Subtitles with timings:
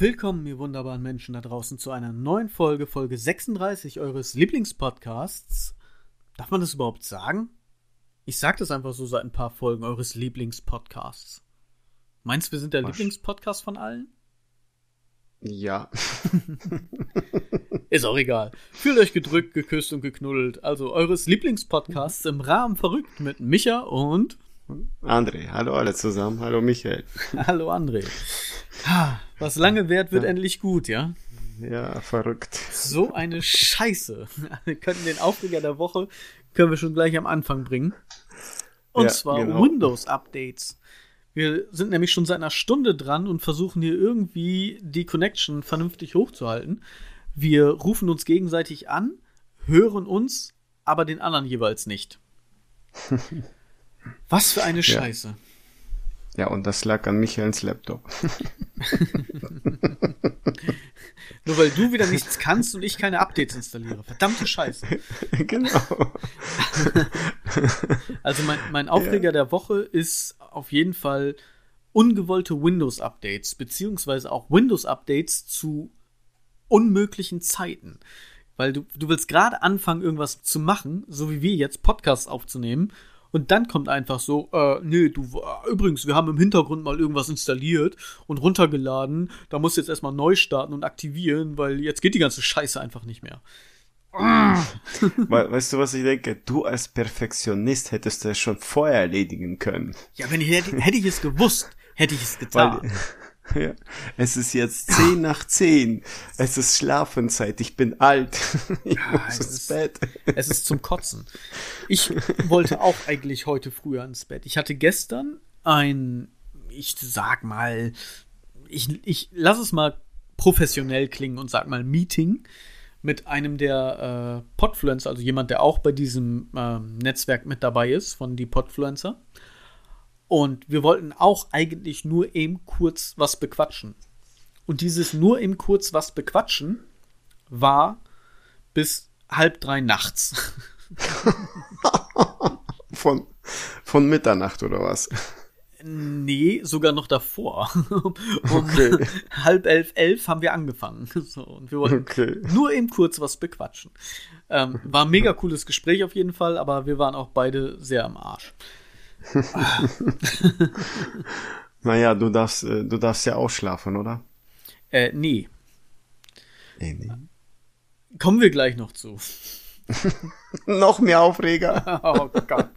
[0.00, 5.76] Willkommen, ihr wunderbaren Menschen da draußen, zu einer neuen Folge, Folge 36 eures Lieblingspodcasts.
[6.38, 7.50] Darf man das überhaupt sagen?
[8.24, 11.44] Ich sag das einfach so seit ein paar Folgen eures Lieblingspodcasts.
[12.22, 12.80] Meinst du, wir sind der?
[12.80, 14.08] Lieblingspodcast von allen?
[15.42, 15.90] Ja.
[17.90, 18.52] Ist auch egal.
[18.72, 20.64] Fühlt euch gedrückt, geküsst und geknuddelt.
[20.64, 24.38] Also eures Lieblingspodcasts im Rahmen verrückt mit Micha und
[25.02, 26.40] André, hallo alle zusammen.
[26.40, 27.04] Hallo Michael.
[27.36, 28.04] Hallo André.
[29.38, 30.30] Was lange währt, wird Ja.
[30.30, 31.14] endlich gut, ja?
[31.60, 32.54] Ja, verrückt.
[32.72, 34.26] So eine Scheiße.
[34.64, 36.08] Wir können den Aufreger der Woche
[36.54, 37.94] können wir schon gleich am Anfang bringen.
[38.92, 39.62] Und Ja, zwar genau.
[39.62, 40.80] Windows-Updates.
[41.32, 46.16] Wir sind nämlich schon seit einer Stunde dran und versuchen hier irgendwie die Connection vernünftig
[46.16, 46.82] hochzuhalten.
[47.36, 49.12] Wir rufen uns gegenseitig an,
[49.64, 52.18] hören uns, aber den anderen jeweils nicht.
[54.28, 55.36] Was für eine Scheiße.
[56.36, 58.08] Ja, und das lag an Michaels Laptop.
[61.44, 64.04] Nur weil du wieder nichts kannst und ich keine Updates installiere.
[64.04, 64.86] Verdammte Scheiße.
[65.46, 65.80] genau.
[68.22, 71.34] Also mein, mein Aufreger der Woche ist auf jeden Fall
[71.92, 75.90] ungewollte Windows-Updates, beziehungsweise auch Windows-Updates zu
[76.68, 77.98] unmöglichen Zeiten.
[78.56, 82.92] Weil du, du willst gerade anfangen, irgendwas zu machen, so wie wir jetzt Podcasts aufzunehmen,
[83.32, 87.28] und dann kommt einfach so, äh, nee, du, übrigens, wir haben im Hintergrund mal irgendwas
[87.28, 92.14] installiert und runtergeladen, da musst du jetzt erstmal neu starten und aktivieren, weil jetzt geht
[92.14, 93.40] die ganze Scheiße einfach nicht mehr.
[94.12, 96.34] We weißt du, was ich denke?
[96.34, 99.94] Du als Perfektionist hättest das schon vorher erledigen können.
[100.14, 102.80] Ja, wenn ich hätte, hätte ich es gewusst, hätte ich es getan.
[102.82, 102.90] Weil,
[103.54, 103.74] ja,
[104.16, 106.02] es ist jetzt zehn nach zehn.
[106.38, 107.60] Es ist Schlafenszeit.
[107.60, 108.38] Ich bin alt.
[108.84, 110.00] Ich muss es ins ist- Bett.
[110.36, 111.26] Es ist zum Kotzen.
[111.88, 112.10] Ich
[112.48, 114.46] wollte auch eigentlich heute früher ins Bett.
[114.46, 116.28] Ich hatte gestern ein,
[116.70, 117.92] ich sag mal,
[118.68, 119.96] ich, ich lass es mal
[120.36, 122.44] professionell klingen und sag mal Meeting
[123.02, 127.90] mit einem der äh, Podfluencer, also jemand, der auch bei diesem ähm, Netzwerk mit dabei
[127.92, 129.20] ist, von die Podfluencer.
[130.30, 133.96] Und wir wollten auch eigentlich nur eben kurz was bequatschen.
[134.64, 136.84] Und dieses nur eben kurz was bequatschen
[137.48, 138.00] war
[138.72, 140.54] bis halb drei nachts.
[142.92, 143.26] Von,
[143.84, 145.08] von Mitternacht oder was?
[145.82, 147.70] Nee, sogar noch davor.
[147.90, 148.14] um
[148.50, 149.04] Okay.
[149.32, 151.08] halb elf, elf haben wir angefangen.
[151.24, 152.40] So, und wir wollten Okay.
[152.52, 153.90] nur eben kurz was bequatschen.
[154.48, 158.04] Ähm, war ein mega cooles Gespräch auf jeden Fall, aber wir waren auch beide sehr
[158.04, 158.54] am Arsch.
[161.82, 164.22] Naja, du darfst, äh, du darfst ja auch schlafen, oder?
[164.90, 165.48] Äh, nee,
[166.78, 167.10] Nee, nee.
[168.18, 169.18] kommen wir gleich noch zu.
[170.66, 172.00] Noch mehr Aufreger.
[172.04, 172.68] Oh Gott.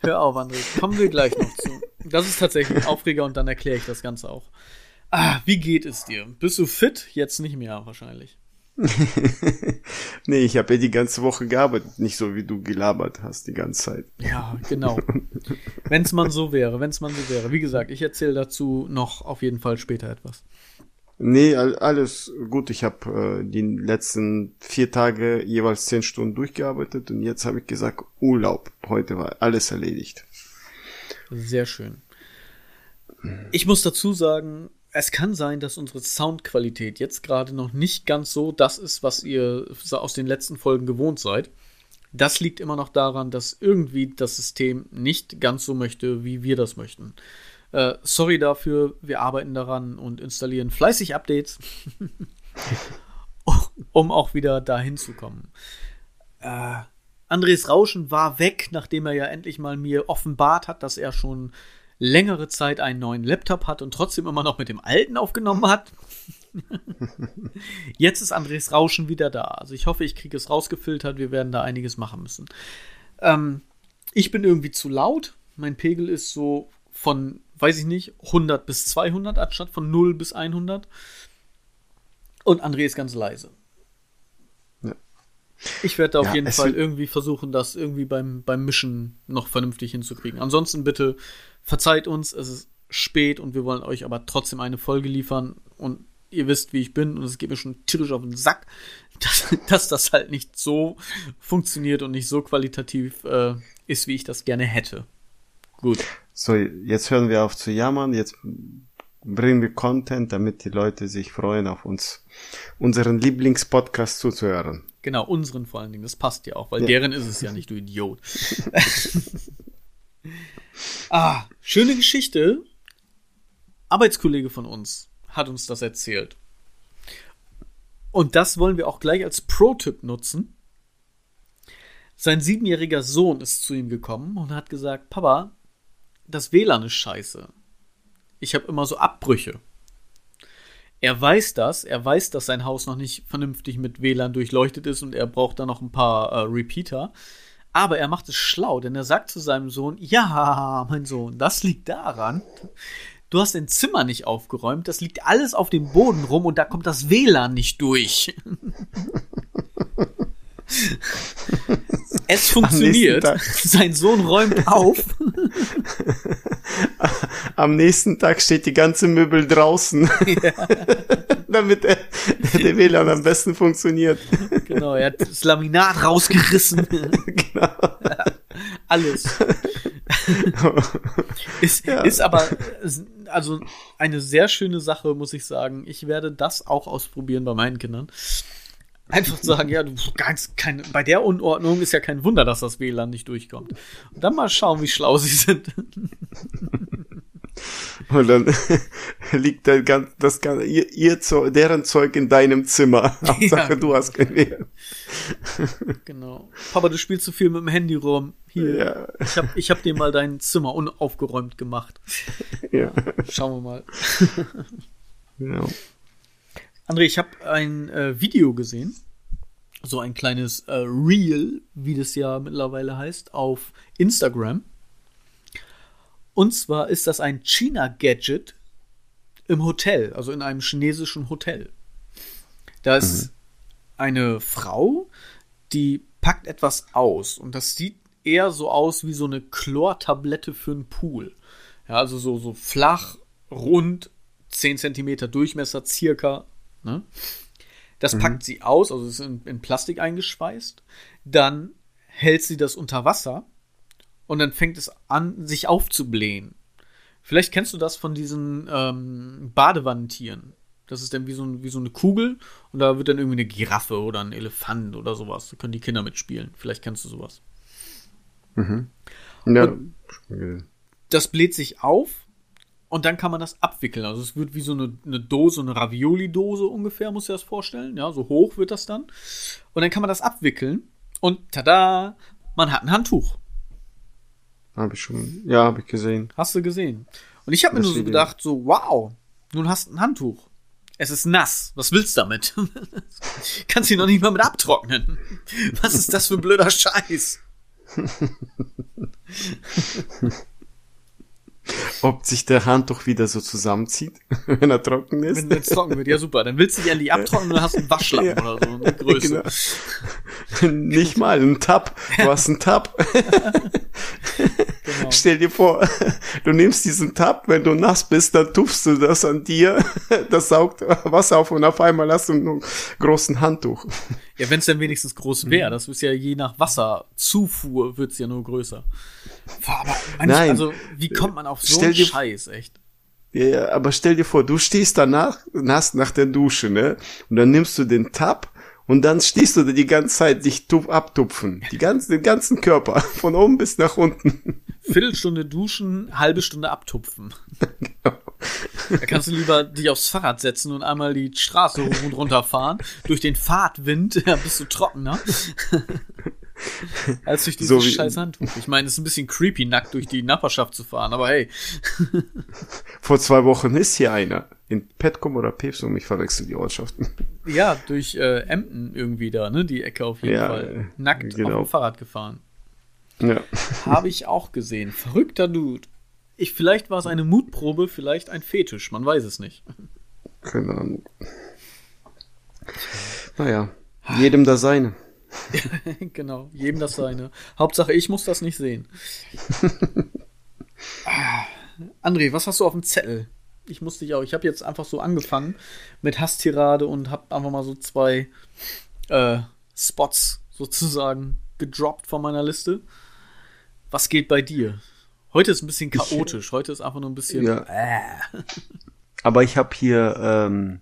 [0.00, 0.78] Hör auf, André.
[0.78, 1.80] Kommen wir gleich noch zu.
[2.04, 4.50] Das ist tatsächlich ein Aufreger und dann erkläre ich das Ganze auch.
[5.10, 6.26] Ah, wie geht es dir?
[6.38, 7.08] Bist du fit?
[7.12, 8.38] Jetzt nicht mehr wahrscheinlich.
[10.26, 13.52] nee, ich habe ja die ganze Woche gearbeitet, nicht so wie du gelabert hast die
[13.52, 14.04] ganze Zeit.
[14.18, 14.98] Ja, genau.
[15.88, 17.52] wenn es man so wäre, wenn es man so wäre.
[17.52, 20.42] Wie gesagt, ich erzähle dazu noch auf jeden Fall später etwas.
[21.18, 22.70] Nee, all- alles gut.
[22.70, 27.66] Ich habe äh, die letzten vier Tage jeweils zehn Stunden durchgearbeitet und jetzt habe ich
[27.66, 28.72] gesagt, Urlaub.
[28.88, 30.24] Heute war alles erledigt.
[31.30, 31.98] Sehr schön.
[33.52, 38.32] Ich muss dazu sagen, es kann sein, dass unsere Soundqualität jetzt gerade noch nicht ganz
[38.32, 41.50] so das ist, was ihr aus den letzten Folgen gewohnt seid.
[42.12, 46.56] Das liegt immer noch daran, dass irgendwie das System nicht ganz so möchte, wie wir
[46.56, 47.14] das möchten.
[47.72, 51.58] Äh, sorry dafür, wir arbeiten daran und installieren fleißig Updates,
[53.92, 55.50] um auch wieder dahin zu kommen.
[56.40, 56.80] Äh,
[57.28, 61.52] Andres Rauschen war weg, nachdem er ja endlich mal mir offenbart hat, dass er schon
[62.02, 65.92] längere Zeit einen neuen Laptop hat und trotzdem immer noch mit dem alten aufgenommen hat.
[67.96, 69.42] Jetzt ist Andres Rauschen wieder da.
[69.42, 71.16] Also ich hoffe, ich kriege es rausgefiltert.
[71.16, 72.46] Wir werden da einiges machen müssen.
[73.20, 73.60] Ähm,
[74.14, 75.34] ich bin irgendwie zu laut.
[75.54, 80.32] Mein Pegel ist so von, weiß ich nicht, 100 bis 200 anstatt von 0 bis
[80.32, 80.88] 100.
[82.42, 83.50] Und André ist ganz leise.
[85.82, 89.46] Ich werde da auf Ja, jeden Fall irgendwie versuchen, das irgendwie beim, beim Mischen noch
[89.48, 90.40] vernünftig hinzukriegen.
[90.40, 91.16] Ansonsten bitte
[91.62, 96.04] verzeiht uns, es ist spät und wir wollen euch aber trotzdem eine Folge liefern und
[96.30, 98.66] ihr wisst, wie ich bin und es geht mir schon tierisch auf den Sack,
[99.20, 100.96] dass, dass das halt nicht so
[101.38, 103.54] funktioniert und nicht so qualitativ äh,
[103.86, 105.06] ist, wie ich das gerne hätte.
[105.76, 105.98] Gut.
[106.32, 108.14] So, jetzt hören wir auf zu jammern.
[108.14, 108.36] Jetzt
[109.24, 112.24] bringen wir Content, damit die Leute sich freuen, auf uns,
[112.78, 114.84] unseren Lieblingspodcast zuzuhören.
[115.02, 116.02] Genau, unseren vor allen Dingen.
[116.02, 116.86] Das passt ja auch, weil Ja.
[116.86, 118.20] deren ist es ja nicht, du Idiot.
[121.10, 122.62] ah, schöne Geschichte.
[123.88, 126.36] Arbeitskollege von uns hat uns das erzählt.
[128.12, 130.56] Und das wollen wir auch gleich als Pro-Tipp nutzen.
[132.14, 135.56] Sein siebenjähriger Sohn ist zu ihm gekommen und hat gesagt, Papa,
[136.26, 137.48] das WLAN ist scheiße.
[138.38, 139.58] Ich habe immer so Abbrüche.
[141.02, 145.02] Er weiß das, er weiß, dass sein Haus noch nicht vernünftig mit WLAN durchleuchtet ist
[145.02, 147.12] und er braucht da noch ein paar äh, Repeater.
[147.72, 151.64] Aber er macht es schlau, denn er sagt zu seinem Sohn, ja, mein Sohn, das
[151.64, 152.40] liegt daran,
[153.30, 156.64] du hast dein Zimmer nicht aufgeräumt, das liegt alles auf dem Boden rum und da
[156.64, 158.36] kommt das WLAN nicht durch.
[162.28, 163.24] Es funktioniert.
[163.62, 164.96] Sein Sohn räumt auf.
[167.56, 170.08] Am nächsten Tag steht die ganze Möbel draußen.
[170.42, 170.52] Ja.
[171.48, 171.98] Damit der,
[172.54, 174.18] der WLAN am besten funktioniert.
[174.64, 176.88] Genau, er hat das Laminat rausgerissen.
[176.88, 177.68] Genau.
[178.88, 179.24] Alles.
[181.60, 182.00] ist, ja.
[182.00, 182.48] ist aber
[183.28, 183.60] also
[183.98, 185.84] eine sehr schöne Sache, muss ich sagen.
[185.86, 188.06] Ich werde das auch ausprobieren bei meinen Kindern.
[189.12, 192.80] Einfach sagen, ja, du ganz kein, bei der Unordnung ist ja kein Wunder, dass das
[192.80, 193.74] WLAN nicht durchkommt.
[194.14, 195.74] Und dann mal schauen, wie schlau sie sind.
[198.08, 198.54] Und dann
[199.32, 203.14] liegt der ganz, das ganze, ihr, ihr Zeug, deren Zeug in deinem Zimmer.
[203.26, 204.64] Hauptsache, ja, du hast kein WLAN.
[206.06, 206.48] Genau.
[206.72, 208.32] Papa, du spielst zu viel mit dem Handy rum.
[208.48, 209.08] Hier, ja.
[209.20, 212.00] ich hab, ich hab dir mal dein Zimmer unaufgeräumt gemacht.
[212.70, 212.92] Ja.
[213.28, 213.84] Schauen wir mal.
[215.38, 215.66] Ja.
[216.86, 218.96] André, ich habe ein äh, Video gesehen,
[219.82, 224.64] so ein kleines äh, Reel, wie das ja mittlerweile heißt, auf Instagram.
[226.34, 228.54] Und zwar ist das ein China-Gadget
[229.46, 231.70] im Hotel, also in einem chinesischen Hotel.
[232.82, 233.30] Da ist mhm.
[233.96, 235.08] eine Frau,
[235.72, 240.72] die packt etwas aus und das sieht eher so aus wie so eine Chlortablette für
[240.72, 241.34] einen Pool.
[241.88, 243.18] Ja, also so, so flach,
[243.50, 244.10] rund,
[244.48, 246.44] 10 cm Durchmesser circa
[246.82, 247.02] Ne?
[247.98, 248.18] Das mhm.
[248.18, 250.82] packt sie aus, also ist in, in Plastik eingeschweißt.
[251.24, 251.70] Dann
[252.06, 253.46] hält sie das unter Wasser
[254.26, 256.54] und dann fängt es an, sich aufzublähen.
[257.22, 260.54] Vielleicht kennst du das von diesen ähm, Badewannentieren.
[260.88, 262.38] Das ist dann wie so, wie so eine Kugel
[262.72, 265.48] und da wird dann irgendwie eine Giraffe oder ein Elefant oder sowas.
[265.48, 266.50] Da können die Kinder mitspielen.
[266.56, 267.40] Vielleicht kennst du sowas.
[268.56, 268.90] Mhm.
[269.46, 269.74] Ja.
[271.08, 272.21] das bläht sich auf
[272.92, 274.04] und dann kann man das abwickeln.
[274.04, 277.96] Also es wird wie so eine, eine Dose, eine Ravioli-Dose ungefähr, muss ich das vorstellen.
[277.96, 279.06] Ja, so hoch wird das dann.
[279.72, 280.82] Und dann kann man das abwickeln.
[281.22, 282.18] Und tada,
[282.54, 283.38] man hat ein Handtuch.
[284.76, 286.28] Habe ich schon, ja, habe ich gesehen.
[286.36, 287.06] Hast du gesehen.
[287.46, 289.10] Und ich habe mir nur so gedacht, so, wow,
[289.54, 290.50] nun hast du ein Handtuch.
[290.98, 291.72] Es ist nass.
[291.74, 292.54] Was willst du damit?
[293.68, 295.16] Kannst du ihn noch nicht mal mit abtrocknen.
[295.80, 297.40] Was ist das für ein blöder Scheiß?
[302.02, 304.14] ob sich der Handtuch wieder so zusammenzieht,
[304.46, 305.48] wenn er trocken ist.
[305.48, 306.44] Wenn es trocken wird, ja super.
[306.44, 308.42] Dann willst du die an die abtrocknen und dann hast du einen Waschlappen ja.
[308.42, 309.42] oder so, eine Größe.
[310.60, 310.72] Genau.
[310.72, 311.94] Nicht mal, ein Tab.
[312.16, 312.96] Du hast einen Tab.
[314.84, 315.10] genau.
[315.10, 315.86] Stell dir vor,
[316.44, 319.84] du nimmst diesen Tab, wenn du nass bist, dann tupfst du das an dir,
[320.30, 322.62] das saugt Wasser auf und auf einmal hast du einen
[322.98, 323.86] großen Handtuch.
[324.38, 328.26] Ja, wenn es dann wenigstens groß wäre, das ist ja je nach Wasserzufuhr wird's ja
[328.26, 328.84] nur größer.
[329.66, 330.50] Aber manch, Nein.
[330.50, 332.80] also wie kommt man auf so einen Scheiß, echt?
[333.32, 336.96] Ja, ja, aber stell dir vor, du stehst danach, nass nach der Dusche, ne?
[337.30, 338.52] Und dann nimmst du den Tab
[338.86, 341.64] und dann stehst du da die ganze Zeit dich abtupfen.
[341.70, 343.00] Die ganzen, den ganzen Körper.
[343.16, 344.62] Von oben bis nach unten.
[344.82, 347.32] Viertelstunde duschen, halbe Stunde abtupfen.
[347.80, 348.18] genau.
[348.90, 352.42] Da kannst du lieber dich aufs Fahrrad setzen und einmal die Straße hoch und runter
[352.42, 352.78] fahren.
[353.06, 355.18] Durch den Fahrtwind ja, bist du trockener.
[357.24, 358.48] als durch dieses so scheiß Handtuch.
[358.56, 361.48] Ich meine, es ist ein bisschen creepy, nackt durch die Nachbarschaft zu fahren, aber hey.
[363.00, 364.48] Vor zwei Wochen ist hier einer.
[364.68, 367.08] In Petcom oder Pepsum, ich verwechsel die Ortschaften.
[367.46, 369.64] Ja, durch äh, Emden irgendwie da, ne?
[369.64, 370.90] Die Ecke auf jeden ja, Fall.
[370.96, 371.60] Nackt genau.
[371.60, 372.40] auf dem Fahrrad gefahren.
[373.20, 373.42] Ja.
[373.84, 374.92] Habe ich auch gesehen.
[374.92, 375.88] Verrückter Dude.
[376.42, 379.62] Ich, vielleicht war es eine Mutprobe, vielleicht ein Fetisch, man weiß es nicht.
[380.40, 381.08] Keine Ahnung.
[383.38, 383.70] Naja,
[384.18, 384.96] jedem das seine.
[386.12, 387.30] genau, jedem das seine.
[387.56, 388.88] Hauptsache, ich muss das nicht sehen.
[392.02, 393.28] André, was hast du auf dem Zettel?
[393.68, 394.24] Ich muss dich auch.
[394.24, 395.54] Ich habe jetzt einfach so angefangen
[396.00, 398.26] mit Hasstirade und habe einfach mal so zwei
[399.10, 399.38] äh,
[399.76, 402.80] Spots sozusagen gedroppt von meiner Liste.
[403.92, 404.80] Was geht bei dir?
[405.32, 406.52] Heute ist ein bisschen chaotisch.
[406.52, 407.44] Heute ist einfach nur ein bisschen.
[407.44, 407.64] Ja.
[407.68, 408.00] Äh.
[409.22, 410.80] Aber ich habe hier ähm,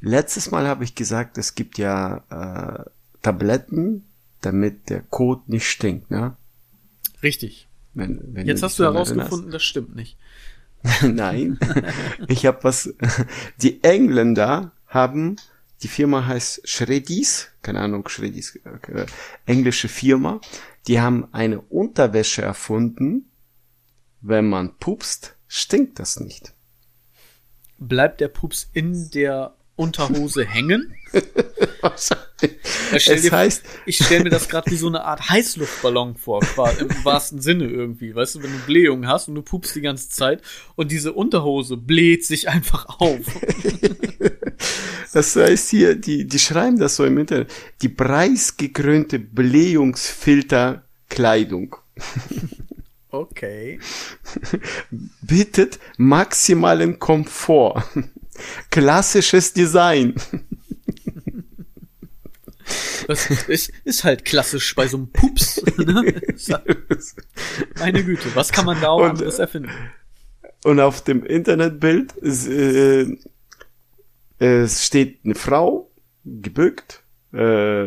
[0.00, 2.84] letztes Mal habe ich gesagt, es gibt ja äh,
[3.22, 4.04] Tabletten,
[4.40, 6.36] damit der Code nicht stinkt, ne?
[7.22, 7.68] Richtig.
[7.92, 10.16] Wenn, wenn Jetzt hast du herausgefunden, das stimmt nicht.
[11.02, 11.58] Nein,
[12.28, 12.94] ich habe was.
[13.62, 15.36] Die Engländer haben,
[15.82, 19.06] die Firma heißt Shreddies, keine Ahnung, Shreddies, äh,
[19.46, 20.40] englische Firma.
[20.86, 23.29] Die haben eine Unterwäsche erfunden.
[24.20, 26.52] Wenn man pupst, stinkt das nicht.
[27.78, 30.94] Bleibt der Pups in der Unterhose hängen?
[32.92, 36.42] es dir, heißt, ich stelle mir das gerade wie so eine Art Heißluftballon vor,
[36.78, 38.14] im wahrsten Sinne irgendwie.
[38.14, 40.42] Weißt du, wenn du Blähungen hast und du pupst die ganze Zeit
[40.76, 43.22] und diese Unterhose bläht sich einfach auf.
[45.14, 47.50] das heißt hier, die, die schreiben das so im Internet,
[47.80, 51.76] die preisgekrönte Blähungsfilterkleidung.
[53.10, 53.80] Okay.
[55.22, 57.84] Bietet maximalen Komfort.
[58.70, 60.14] Klassisches Design.
[63.08, 65.62] Das ist, ist halt klassisch bei so einem Pups.
[65.78, 66.20] Ne?
[67.78, 69.70] Meine Güte, was kann man da auch und, anderes erfinden?
[70.62, 73.16] Und auf dem Internetbild ist, äh,
[74.38, 75.90] es steht eine Frau,
[76.24, 77.86] gebückt, äh,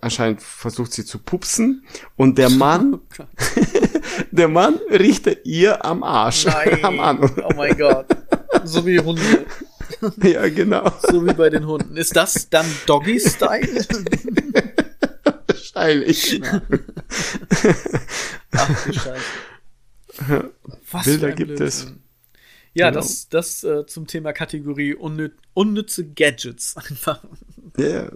[0.00, 1.84] anscheinend versucht sie zu pupsen
[2.16, 3.00] und der Mann,
[4.30, 6.46] der Mann riecht ihr am Arsch.
[6.46, 6.84] Nein.
[6.84, 7.18] Am An.
[7.20, 8.06] Oh mein Gott.
[8.64, 9.46] So wie Hunde.
[10.22, 10.92] Ja, genau.
[11.02, 11.96] So wie bei den Hunden.
[11.96, 13.86] Ist das dann Doggy-Style?
[15.46, 16.40] Wahrscheinlich.
[18.52, 20.50] Ach du Scheiße.
[20.90, 21.92] Was Bilder gibt es.
[22.74, 23.00] Ja, genau.
[23.00, 27.22] das, das äh, zum Thema Kategorie unnü unnütze Gadgets einfach.
[27.76, 28.12] Ja, yeah.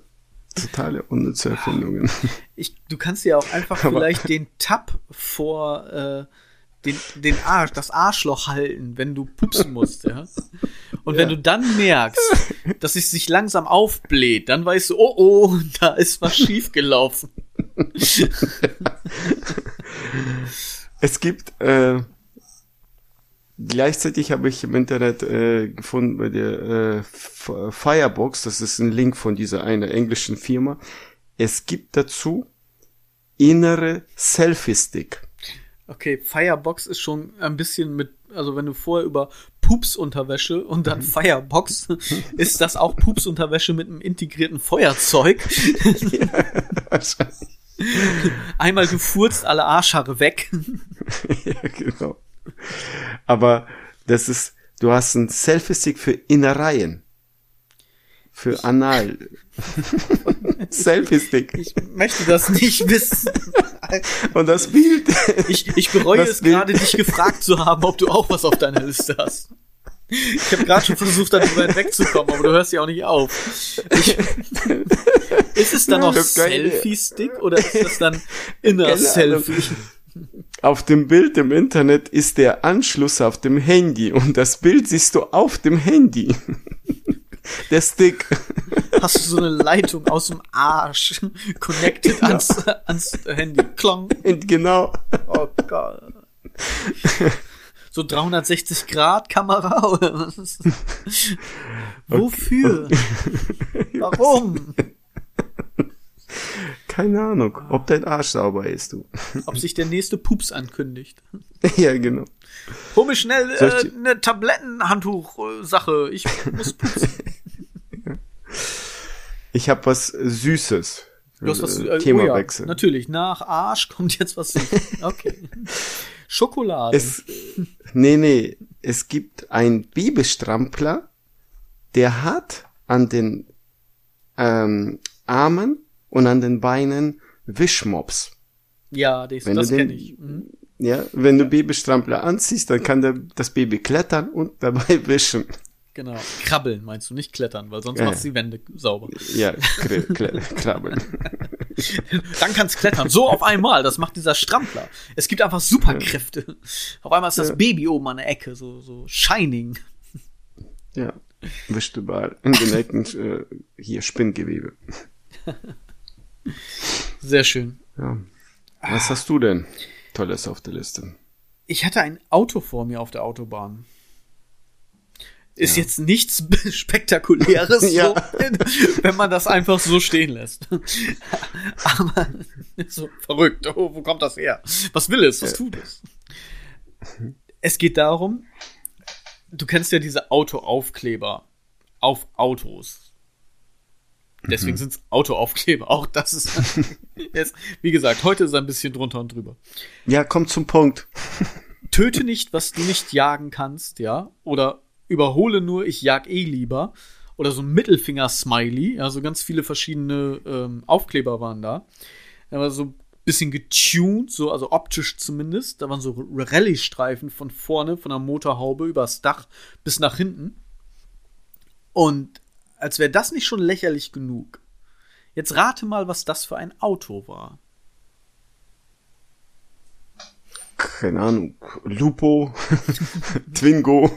[0.57, 2.11] Totale unnütze Erfindungen.
[2.59, 6.25] Ich, du kannst ja auch einfach Aber vielleicht den Tab vor äh,
[6.87, 10.25] den, den Arsch, das Arschloch halten, wenn du pupsen musst, ja.
[11.05, 11.21] Und ja.
[11.21, 12.19] wenn du dann merkst,
[12.81, 17.29] dass es sich langsam aufbläht, dann weißt du, oh oh, da ist was schiefgelaufen.
[21.01, 22.01] es gibt, äh,
[23.59, 27.03] gleichzeitig habe ich im Internet äh, gefunden bei der äh,
[27.71, 30.79] Firebox, das ist ein Link von dieser einer englischen Firma.
[31.39, 32.47] Es gibt dazu
[33.39, 35.23] innere Selfie-Stick.
[35.89, 39.29] Okay, Firebox ist schon ein bisschen mit, also wenn du vorher über
[39.61, 41.89] Pupsunterwäsche und dann Firebox,
[42.37, 45.47] ist das auch Pupsunterwäsche mit einem integrierten Feuerzeug.
[46.11, 47.01] ja,
[48.59, 50.51] Einmal du furzt alle Arschhaare weg.
[51.45, 52.17] ja, genau.
[53.27, 53.67] Aber
[54.07, 57.03] das ist, du hast ein Selfie-Stick für Innereien.
[58.33, 59.17] Für Anal.
[60.71, 61.55] Selfie-Stick.
[61.55, 63.33] Ich möchte das nicht wissen.
[64.35, 65.09] Und das Bild.
[65.49, 68.83] Ich, ich bereue es gerade, dich gefragt zu haben, ob du auch was auf deiner
[68.83, 69.49] Liste hast.
[70.09, 73.83] Ich habe gerade schon versucht, darüber wegzukommen, aber du hörst ja auch nicht auf.
[73.91, 74.17] Ich,
[75.55, 78.23] ist es dann noch Selfie-Stick oder ist das dann
[78.63, 79.75] Inner-Selfie?
[80.63, 85.15] Auf dem Bild im Internet ist der Anschluss auf dem Handy und das Bild siehst
[85.15, 86.35] du auf dem Handy.
[87.71, 88.27] Der Stick.
[89.01, 91.21] Hast du so eine Leitung aus dem Arsch
[91.61, 92.29] connected ja.
[92.29, 93.63] ans, ans Handy.
[93.77, 94.09] Klong.
[94.25, 94.93] Genau.
[95.29, 96.03] Oh Gott.
[97.93, 100.59] So 360 Grad Kamera oder was?
[102.09, 102.89] Wofür?
[103.93, 104.75] Warum?
[106.97, 109.05] Keine Ahnung, ob dein Arsch sauber ist, du.
[109.45, 111.23] Ob sich der nächste Pups ankündigt.
[111.77, 112.25] ja, genau.
[112.97, 116.09] Hol mir schnell äh, eine Tablettenhandtuch-Sache.
[116.11, 117.11] Ich muss pupsen.
[119.53, 121.05] Ich habe was Süßes.
[121.41, 122.65] Du hast was, äh, Themawechsel.
[122.65, 124.99] Oh ja, natürlich, nach Arsch kommt jetzt was Süßes.
[125.03, 125.35] Okay.
[126.29, 126.97] Schokolade.
[126.97, 127.25] Es,
[127.93, 128.57] nee, nee.
[128.81, 131.11] Es gibt einen Babystrampler,
[131.95, 133.47] der hat an den
[134.39, 135.86] ähm, Armen
[136.17, 138.33] und an den Beinen Wischmops.
[138.91, 140.19] Ja, das, das kenne ich.
[140.19, 140.47] Mhm.
[140.79, 145.45] Ja, wenn du Babystrampler anziehst, dann kann der, das Baby klettern und dabei wischen.
[145.93, 146.19] Genau.
[146.45, 148.07] Krabbeln meinst du, nicht klettern, weil sonst ja.
[148.07, 149.09] machst du die Wände sauber.
[149.35, 149.53] Ja,
[150.57, 151.03] krabbeln.
[152.41, 153.11] Dann kannst klettern.
[153.11, 153.83] So auf einmal.
[153.83, 154.89] Das macht dieser Strampler.
[155.17, 156.45] Es gibt einfach Superkräfte.
[156.49, 156.55] Ja.
[157.03, 157.55] Auf einmal ist das ja.
[157.55, 159.79] Baby oben an der Ecke, so, so shining.
[160.95, 161.13] Ja.
[161.69, 162.37] Wischt überall.
[162.43, 163.45] In den Ecken äh,
[163.79, 164.73] hier Spinngewebe.
[167.21, 167.81] Sehr schön.
[167.99, 168.19] Ja.
[168.81, 169.67] Was hast du denn
[170.15, 171.15] Tolles auf der Liste?
[171.67, 173.85] Ich hatte ein Auto vor mir auf der Autobahn.
[175.57, 175.83] Ist ja.
[175.83, 178.09] jetzt nichts Spektakuläres, ja.
[178.09, 178.15] so,
[179.03, 180.69] wenn man das einfach so stehen lässt.
[181.85, 182.29] Aber
[182.87, 183.67] so verrückt.
[183.75, 184.63] Oh, wo kommt das her?
[184.93, 185.41] Was will es?
[185.41, 186.03] Was tut es?
[187.63, 188.45] Es geht darum,
[189.51, 191.49] du kennst ja diese Autoaufkleber
[192.01, 193.06] auf Autos.
[194.51, 194.79] Deswegen mhm.
[194.79, 195.91] sind es Autoaufkleber.
[195.91, 196.51] Auch das ist,
[197.33, 199.57] ist, wie gesagt, heute ist ein bisschen drunter und drüber.
[200.07, 201.09] Ja, kommt zum Punkt.
[201.91, 206.93] töte nicht, was du nicht jagen kannst, ja, oder überhole nur, ich jag eh lieber,
[207.37, 211.87] oder so ein Mittelfinger-Smiley, ja, so ganz viele verschiedene ähm, Aufkleber waren da.
[212.51, 215.83] Er war so ein bisschen getuned, so, also optisch zumindest.
[215.83, 219.49] Da waren so Rallye-Streifen von vorne, von der Motorhaube übers Dach
[219.85, 220.63] bis nach hinten.
[221.93, 222.41] Und
[222.87, 224.61] als wäre das nicht schon lächerlich genug.
[225.35, 227.59] Jetzt rate mal, was das für ein Auto war.
[230.79, 232.55] keine Ahnung, Lupo,
[233.55, 234.17] Twingo,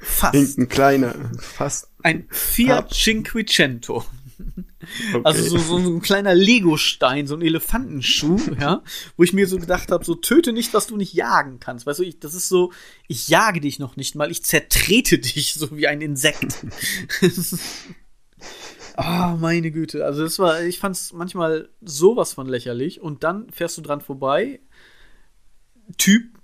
[0.00, 0.34] Fast.
[0.34, 1.88] irgendein kleiner, fast.
[2.02, 4.04] Ein Fiat Cinquecento.
[5.12, 5.20] Okay.
[5.24, 8.82] Also so, so, ein kleiner Lego-Stein, so ein Elefantenschuh, ja,
[9.16, 11.86] wo ich mir so gedacht habe, so töte nicht, was du nicht jagen kannst.
[11.86, 12.72] Weißt du, ich, das ist so,
[13.06, 16.66] ich jage dich noch nicht mal, ich zertrete dich so wie ein Insekt.
[18.96, 20.04] Ah, oh, meine Güte.
[20.04, 23.00] Also das war, ich fand's manchmal sowas von lächerlich.
[23.00, 24.60] Und dann fährst du dran vorbei,
[25.96, 26.38] Typ,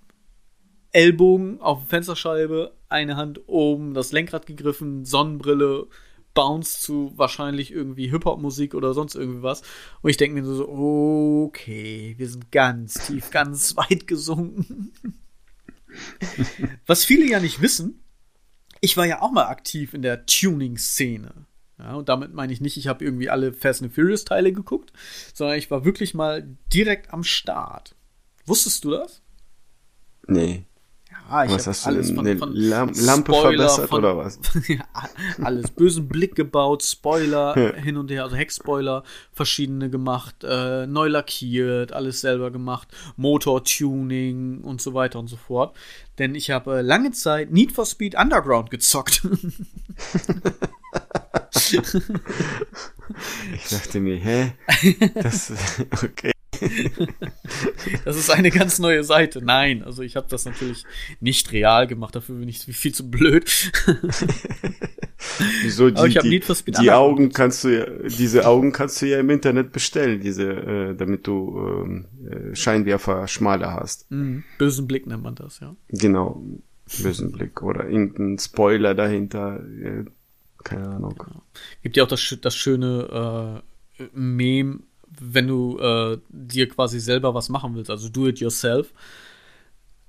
[0.92, 5.88] Ellbogen auf Fensterscheibe, eine Hand oben, das Lenkrad gegriffen, Sonnenbrille,
[6.36, 9.62] Bounce zu wahrscheinlich irgendwie Hip-Hop-Musik oder sonst irgendwie was.
[10.02, 14.92] Und ich denke mir so, okay, wir sind ganz tief, ganz weit gesunken.
[16.86, 18.04] was viele ja nicht wissen,
[18.80, 21.46] ich war ja auch mal aktiv in der Tuning-Szene.
[21.78, 24.92] Ja, und damit meine ich nicht, ich habe irgendwie alle Fast and Furious Teile geguckt,
[25.34, 27.96] sondern ich war wirklich mal direkt am Start.
[28.44, 29.22] Wusstest du das?
[30.26, 30.66] Nee.
[31.28, 34.38] Ja, ich was hast alles du von, von Lam Lampe Spoiler verbessert von, oder was?
[35.42, 41.92] alles bösen Blick gebaut, Spoiler hin und her, also Heckspoiler, verschiedene gemacht, äh, neu lackiert,
[41.92, 45.76] alles selber gemacht, Motortuning und so weiter und so fort.
[46.18, 49.22] Denn ich habe äh, lange Zeit Need for Speed Underground gezockt.
[53.54, 54.52] ich dachte mir, hä?
[55.14, 55.52] Das,
[56.02, 56.32] okay.
[58.04, 59.42] das ist eine ganz neue Seite.
[59.42, 60.84] Nein, also ich habe das natürlich
[61.20, 63.44] nicht real gemacht, dafür bin ich viel zu blöd.
[65.62, 66.42] Wieso die, die,
[66.80, 70.94] die Augen kannst du ja, diese Augen kannst du ja im Internet bestellen, diese, äh,
[70.94, 74.10] damit du ähm, äh, Scheinwerfer schmaler hast.
[74.10, 74.44] Mhm.
[74.58, 75.74] Bösen Blick nennt man das, ja.
[75.88, 76.42] Genau,
[77.02, 80.04] bösen Blick oder irgendein Spoiler dahinter, äh,
[80.62, 81.14] keine Ahnung.
[81.16, 81.42] Genau.
[81.82, 83.62] Gibt ja auch das, das schöne
[83.98, 84.80] äh, Meme
[85.20, 88.92] wenn du äh, dir quasi selber was machen willst, also do it yourself.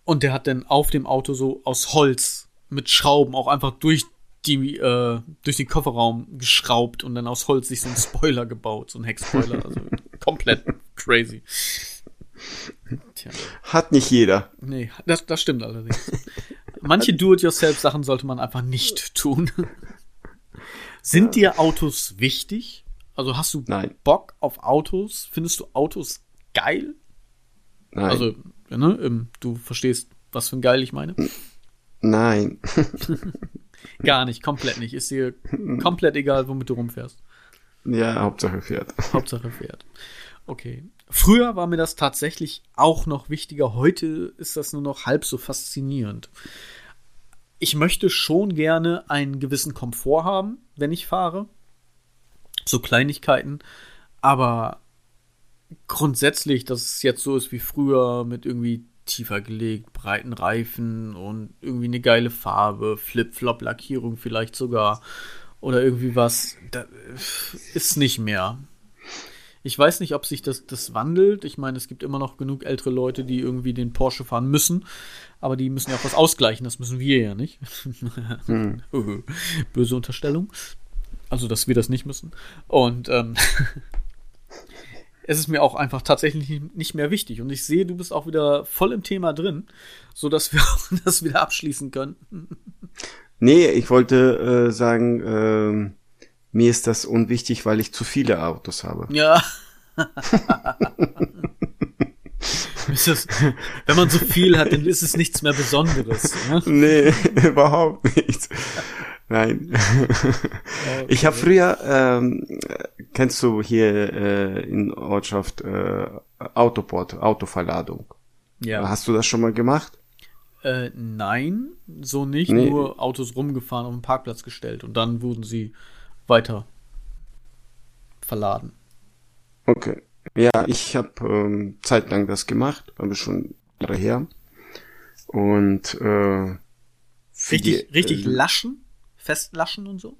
[0.03, 4.05] Und der hat dann auf dem Auto so aus Holz mit Schrauben auch einfach durch
[4.45, 8.91] die äh, durch den Kofferraum geschraubt und dann aus Holz sich so ein Spoiler gebaut,
[8.91, 9.81] so ein Heckspoiler, also
[10.19, 10.63] komplett
[10.95, 11.43] crazy.
[13.15, 13.31] Tja.
[13.63, 14.51] Hat nicht jeder.
[14.61, 16.11] Nee, das, das stimmt allerdings.
[16.81, 19.51] Manche Do-it-yourself-Sachen sollte man einfach nicht tun.
[21.01, 22.85] Sind dir Autos wichtig?
[23.17, 23.95] Also hast du Nein.
[24.03, 25.27] Bock auf Autos?
[25.31, 26.93] Findest du Autos geil?
[27.91, 28.05] Nein.
[28.05, 28.35] Also,
[28.69, 31.15] ne, du verstehst, was für ein geil ich meine?
[31.99, 32.59] Nein.
[34.03, 34.93] Gar nicht, komplett nicht.
[34.93, 35.33] Ist dir
[35.81, 37.23] komplett egal, womit du rumfährst.
[37.85, 38.93] Ja, Hauptsache fährt.
[39.13, 39.83] Hauptsache fährt.
[40.45, 40.83] Okay.
[41.09, 43.73] Früher war mir das tatsächlich auch noch wichtiger.
[43.73, 46.29] Heute ist das nur noch halb so faszinierend.
[47.57, 51.47] Ich möchte schon gerne einen gewissen Komfort haben, wenn ich fahre
[52.67, 53.59] so Kleinigkeiten.
[54.21, 54.81] Aber
[55.87, 61.53] grundsätzlich, dass es jetzt so ist wie früher mit irgendwie tiefer gelegt, breiten Reifen und
[61.61, 65.01] irgendwie eine geile Farbe, Flip-Flop-Lackierung vielleicht sogar
[65.61, 66.57] oder irgendwie was,
[67.73, 68.59] ist nicht mehr.
[69.63, 71.43] Ich weiß nicht, ob sich das, das wandelt.
[71.43, 74.85] Ich meine, es gibt immer noch genug ältere Leute, die irgendwie den Porsche fahren müssen,
[75.41, 76.63] aber die müssen ja auch was ausgleichen.
[76.63, 77.59] Das müssen wir ja nicht.
[78.45, 78.81] Hm.
[79.73, 80.51] Böse Unterstellung.
[81.29, 82.31] Also, dass wir das nicht müssen.
[82.67, 83.35] Und ähm,
[85.23, 87.41] es ist mir auch einfach tatsächlich nicht mehr wichtig.
[87.41, 89.67] Und ich sehe, du bist auch wieder voll im Thema drin,
[90.13, 92.15] so dass wir auch das wieder abschließen können.
[93.39, 95.91] Nee, ich wollte äh, sagen, äh,
[96.51, 99.07] mir ist das unwichtig, weil ich zu viele Autos habe.
[99.13, 99.43] Ja.
[102.87, 103.27] das,
[103.85, 106.33] wenn man so viel hat, dann ist es nichts mehr Besonderes.
[106.49, 106.63] Ne?
[106.65, 107.13] Nee,
[107.47, 108.49] überhaupt nicht.
[109.29, 109.73] Nein.
[110.87, 111.05] Okay.
[111.09, 112.47] Ich habe früher, ähm,
[113.13, 116.07] kennst du hier äh, in Ortschaft äh,
[116.53, 118.05] Autoport, Autoverladung?
[118.59, 118.87] Ja.
[118.87, 119.97] Hast du das schon mal gemacht?
[120.63, 121.69] Äh, nein,
[122.01, 122.51] so nicht.
[122.51, 122.69] Nee.
[122.69, 125.73] Nur Autos rumgefahren, auf den Parkplatz gestellt und dann wurden sie
[126.25, 126.65] weiter
[128.21, 128.73] verladen.
[129.65, 130.01] Okay.
[130.35, 134.27] Ja, ich habe ähm, zeitlang das gemacht, aber schon Jahre her.
[135.27, 136.57] Und äh,
[137.51, 138.83] richtig, die, richtig äh, laschen?
[139.27, 140.17] Festlaschen und so?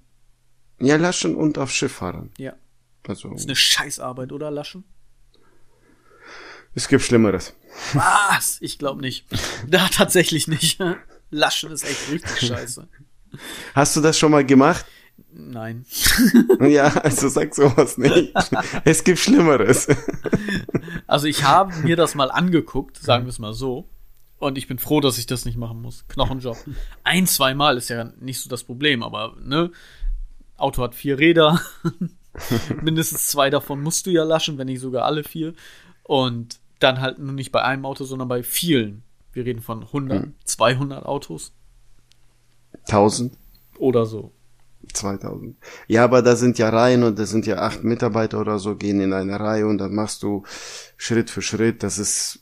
[0.82, 2.32] Ja, Laschen und auf Schiff fahren.
[2.38, 2.54] Ja.
[3.08, 3.32] Also.
[3.34, 4.84] Ist eine Scheißarbeit, oder Laschen?
[6.76, 7.54] Es gibt Schlimmeres.
[7.93, 8.58] Was?
[8.60, 9.26] Ich glaube nicht.
[9.67, 10.80] Da tatsächlich nicht.
[11.30, 12.88] Laschen ist echt richtig scheiße.
[13.74, 14.86] Hast du das schon mal gemacht?
[15.32, 15.86] Nein.
[16.60, 18.34] Ja, also sag sowas nicht.
[18.84, 19.88] Es gibt Schlimmeres.
[21.06, 23.88] Also ich habe mir das mal angeguckt, sagen wir es mal so.
[24.39, 26.08] Und ich bin froh, dass ich das nicht machen muss.
[26.10, 26.58] Knochenjob.
[27.04, 29.71] Ein, zweimal ist ja nicht so das Problem, aber ne,
[30.58, 31.60] Auto hat vier Räder.
[32.82, 35.54] Mindestens zwei davon musst du ja laschen, wenn nicht sogar alle vier.
[36.04, 39.04] Und dann halt nur nicht bei einem Auto, sondern bei vielen.
[39.34, 40.34] Wir reden von 100, Hm.
[40.43, 41.54] 200 Autos
[42.88, 43.34] 1000,
[43.78, 44.32] oder so.
[44.93, 45.58] 2000.
[45.88, 49.02] Ja, aber da sind ja Reihen und da sind ja acht Mitarbeiter oder so, gehen
[49.02, 50.43] in eine Reihe und dann machst du
[50.95, 52.39] Schritt für Schritt, das ist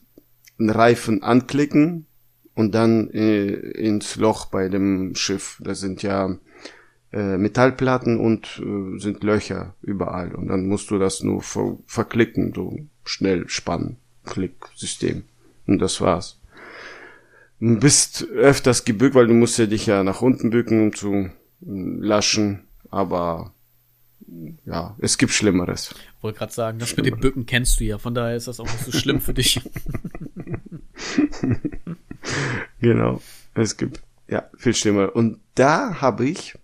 [0.59, 2.05] ein Reifen anklicken
[2.53, 5.61] und dann äh, ins Loch bei dem Schiff.
[5.63, 6.37] Da sind ja
[7.11, 12.53] äh, Metallplatten und äh, sind Löcher überall und dann musst du das nur ver verklicken,
[12.53, 15.23] so schnell spannen, Klicksystem.
[15.67, 16.39] Und das war's.
[17.59, 21.13] Du bist öfters gebückt, weil du musst ja dich ja nach unten bücken, um zu
[21.13, 21.29] äh,
[21.61, 23.53] laschen, aber
[24.65, 25.93] ja, es gibt Schlimmeres.
[26.25, 28.65] Wollte gerade sagen, das mit dem Bücken kennst du ja, von daher ist das auch
[28.65, 29.61] nicht so schlimm für dich.
[32.79, 33.21] Genau.
[33.53, 35.15] Es gibt ja viel schlimmer.
[35.15, 36.57] Und da habe ich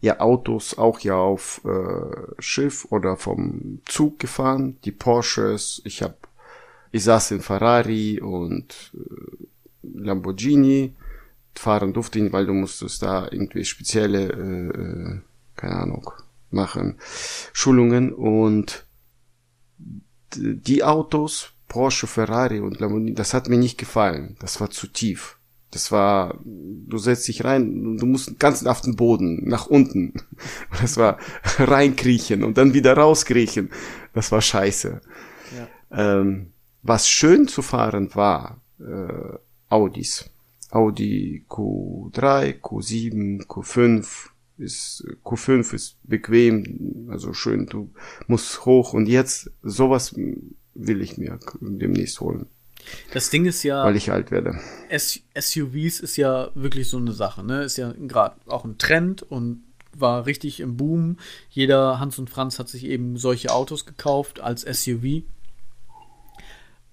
[0.00, 5.80] ja Autos auch ja auf äh, Schiff oder vom Zug gefahren, die Porsches.
[5.84, 6.16] Ich habe,
[6.90, 9.46] ich saß in Ferrari und äh,
[9.82, 10.94] Lamborghini.
[11.54, 15.20] Fahren durfte weil du musstest da irgendwie spezielle, äh, äh,
[15.54, 16.10] keine Ahnung,
[16.52, 16.98] machen,
[17.52, 18.86] Schulungen und
[20.36, 24.36] die Autos, Porsche, Ferrari und Lamborghini, das hat mir nicht gefallen.
[24.40, 25.38] Das war zu tief.
[25.70, 30.14] Das war, du setzt dich rein, du musst ganz auf den Boden, nach unten.
[30.80, 31.18] Das war
[31.58, 33.70] reinkriechen und dann wieder rauskriechen.
[34.14, 35.00] Das war scheiße.
[35.56, 36.20] Ja.
[36.20, 40.30] Ähm, was schön zu fahren war, äh, Audis.
[40.70, 44.06] Audi Q3, Q7, Q5
[44.60, 47.90] ist, Q5 ist bequem, also schön, du
[48.26, 52.46] musst hoch und jetzt sowas will ich mir demnächst holen,
[53.12, 54.58] Das Ding ist ja, weil ich alt werde.
[54.90, 57.62] SUVs ist ja wirklich so eine Sache, ne?
[57.62, 61.18] Ist ja gerade auch ein Trend und war richtig im Boom.
[61.50, 65.24] Jeder Hans und Franz hat sich eben solche Autos gekauft als SUV.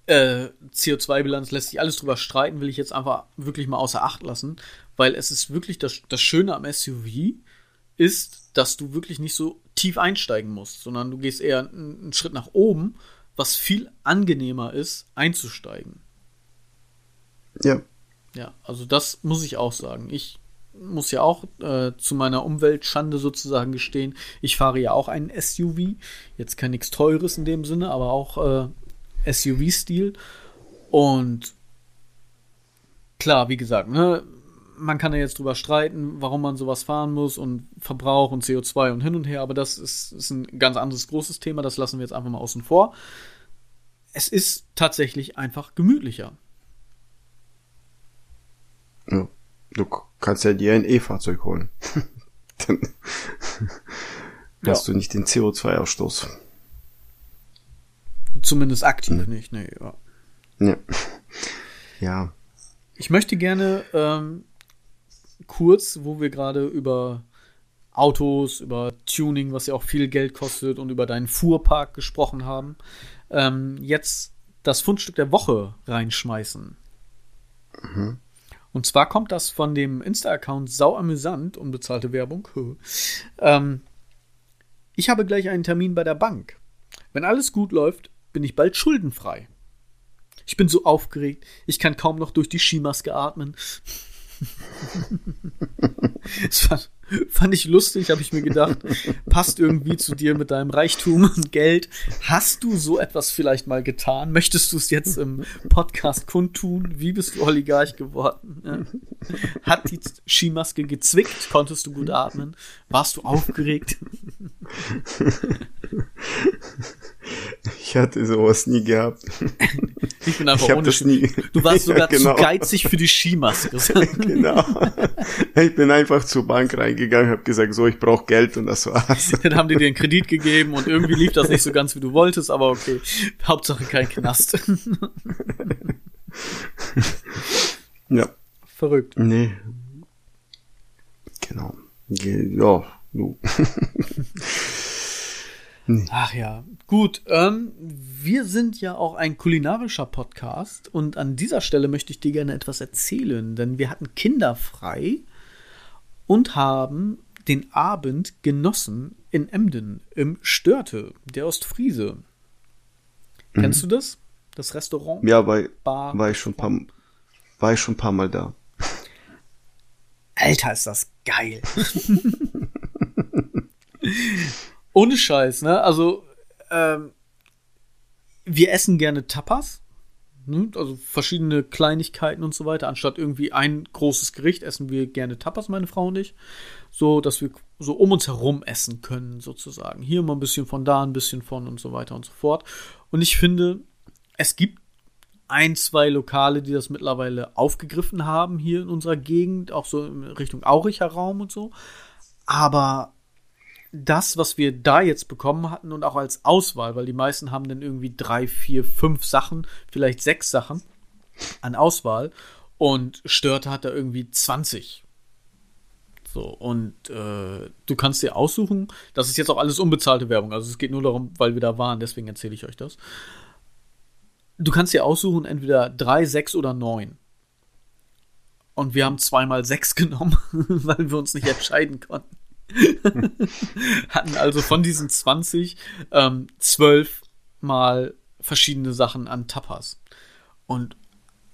[0.06, 4.22] Äh, CO2-Bilanz lässt sich alles drüber streiten, will ich jetzt einfach wirklich mal außer Acht
[4.22, 4.56] lassen,
[4.96, 7.34] weil es ist wirklich das, das Schöne am SUV
[7.98, 12.32] ist, dass du wirklich nicht so tief einsteigen musst, sondern du gehst eher einen, Schritt
[12.32, 12.96] nach oben,
[13.36, 16.00] was viel angenehmer ist, einzusteigen.
[17.62, 17.82] Ja,
[18.34, 20.08] Ja, also das muss ich auch sagen.
[20.10, 20.38] Ich
[20.80, 24.16] muss ja auch äh, zu meiner Umweltschande sozusagen gestehen.
[24.40, 25.96] Ich fahre ja auch einen SUV.
[26.36, 28.38] Jetzt kein nichts Teures in dem Sinne, aber auch
[29.26, 30.12] äh, SUV-Stil.
[30.90, 31.52] Und
[33.18, 34.22] klar, wie gesagt, ne,
[34.78, 38.92] man kann ja jetzt drüber streiten, warum man sowas fahren muss und Verbrauch und CO2
[38.92, 41.98] und hin und her, aber das ist, ist ein ganz anderes großes Thema, das lassen
[41.98, 42.94] wir jetzt einfach mal außen vor.
[44.12, 46.32] Es ist tatsächlich einfach gemütlicher.
[49.10, 49.28] ja.
[49.72, 49.86] du
[50.20, 51.68] kannst ja dir ein E-Fahrzeug holen.
[52.66, 52.80] Dann
[54.64, 54.72] Ja.
[54.72, 56.26] hast du nicht den CO2-Ausstoß.
[58.42, 59.94] Zumindest aktiv nicht, nee, ja.
[60.58, 60.76] Ja.
[62.00, 62.32] Ja.
[62.96, 64.44] Ich möchte gerne ähm,
[65.48, 67.24] kurz, wo wir gerade über
[67.92, 72.76] Autos, über Tuning, was ja auch viel Geld kostet, und über deinen Fuhrpark gesprochen haben,
[73.30, 76.76] ähm, jetzt das Fundstück der Woche reinschmeißen.
[78.72, 82.46] Und zwar kommt das von dem Insta-Account Sauamüsant, unbezahlte Werbung.
[83.38, 83.82] ähm,
[84.94, 86.56] ich habe gleich einen Termin bei der Bank.
[87.12, 89.48] Wenn alles gut läuft, bin ich bald schuldenfrei.
[90.46, 93.56] Ich bin so aufgeregt, ich kann kaum noch durch die Skimaske atmen.
[96.46, 96.90] das fand,
[97.30, 98.78] fand ich lustig, habe ich mir gedacht.
[99.28, 101.88] Passt irgendwie zu dir mit deinem Reichtum und Geld.
[102.22, 104.32] Hast du so etwas vielleicht mal getan?
[104.32, 106.94] Möchtest du es jetzt im Podcast kundtun?
[106.96, 108.62] Wie bist du Oligarch geworden?
[108.64, 108.78] Ja.
[109.62, 111.50] Hat die Skimaske gezwickt?
[111.50, 112.56] Konntest du gut atmen?
[112.88, 113.96] Warst du aufgeregt?
[117.80, 119.22] Ich hatte sowas nie gehabt.
[120.26, 121.30] Ich bin einfach Ich ohne das nie.
[121.52, 122.36] Du warst Ja, sogar genau.
[122.36, 123.76] zu geizig für die Skimaske.
[124.18, 124.64] genau.
[125.54, 129.32] Ich bin einfach zur Bank reingegangen, habe gesagt, so, ich brauche Geld und das war's.
[129.42, 132.00] Dann haben die dir einen Kredit gegeben und irgendwie lief das nicht so ganz, wie
[132.00, 133.00] du wolltest, aber okay.
[133.44, 134.58] Hauptsache kein Knast.
[138.10, 138.30] Ja.
[138.64, 139.18] Verrückt.
[139.18, 139.52] Nee.
[141.46, 141.74] Genau.
[142.08, 143.38] Ge ja, du.
[145.90, 146.04] Nee.
[146.10, 147.22] Ach ja, gut.
[147.28, 152.30] Ähm, wir sind ja auch ein kulinarischer Podcast und an dieser Stelle möchte ich dir
[152.30, 155.20] gerne etwas erzählen, denn wir hatten Kinder frei
[156.28, 162.18] und haben den Abend genossen in Emden im Störte, der Ostfriese.
[163.54, 163.60] Mhm.
[163.60, 164.18] Kennst du das?
[164.54, 165.24] Das Restaurant?
[165.28, 166.78] Ja, war, Bar, war ich schon ein paar,
[167.58, 168.54] war ich schon ein paar Mal da.
[170.36, 171.62] Alter, ist das geil.
[174.92, 175.80] Ohne Scheiß, ne?
[175.80, 176.24] Also,
[176.70, 177.12] ähm,
[178.44, 179.80] wir essen gerne Tapas.
[180.48, 180.70] Ne?
[180.74, 182.88] Also verschiedene Kleinigkeiten und so weiter.
[182.88, 186.34] Anstatt irgendwie ein großes Gericht essen wir gerne Tapas, meine Frau und ich.
[186.90, 190.02] So, dass wir so um uns herum essen können, sozusagen.
[190.02, 192.64] Hier mal ein bisschen von da, ein bisschen von und so weiter und so fort.
[193.10, 193.80] Und ich finde,
[194.36, 194.78] es gibt
[195.48, 200.24] ein, zwei Lokale, die das mittlerweile aufgegriffen haben hier in unserer Gegend, auch so in
[200.24, 201.70] Richtung Auricher Raum und so.
[202.46, 203.14] Aber
[203.92, 207.68] das, was wir da jetzt bekommen hatten und auch als Auswahl, weil die meisten haben
[207.68, 210.82] dann irgendwie drei, vier, fünf Sachen, vielleicht sechs Sachen
[211.60, 212.30] an Auswahl
[212.76, 215.04] und Störte hat da irgendwie 20.
[216.30, 220.68] So, und äh, du kannst dir aussuchen, das ist jetzt auch alles unbezahlte Werbung, also
[220.68, 222.98] es geht nur darum, weil wir da waren, deswegen erzähle ich euch das.
[224.58, 227.16] Du kannst dir aussuchen, entweder drei, sechs oder neun.
[228.74, 232.36] Und wir haben zweimal sechs genommen, weil wir uns nicht entscheiden konnten.
[234.08, 235.76] Hatten also von diesen 20
[236.12, 237.22] ähm, 12
[237.60, 240.00] mal verschiedene Sachen an Tapas.
[240.66, 240.96] Und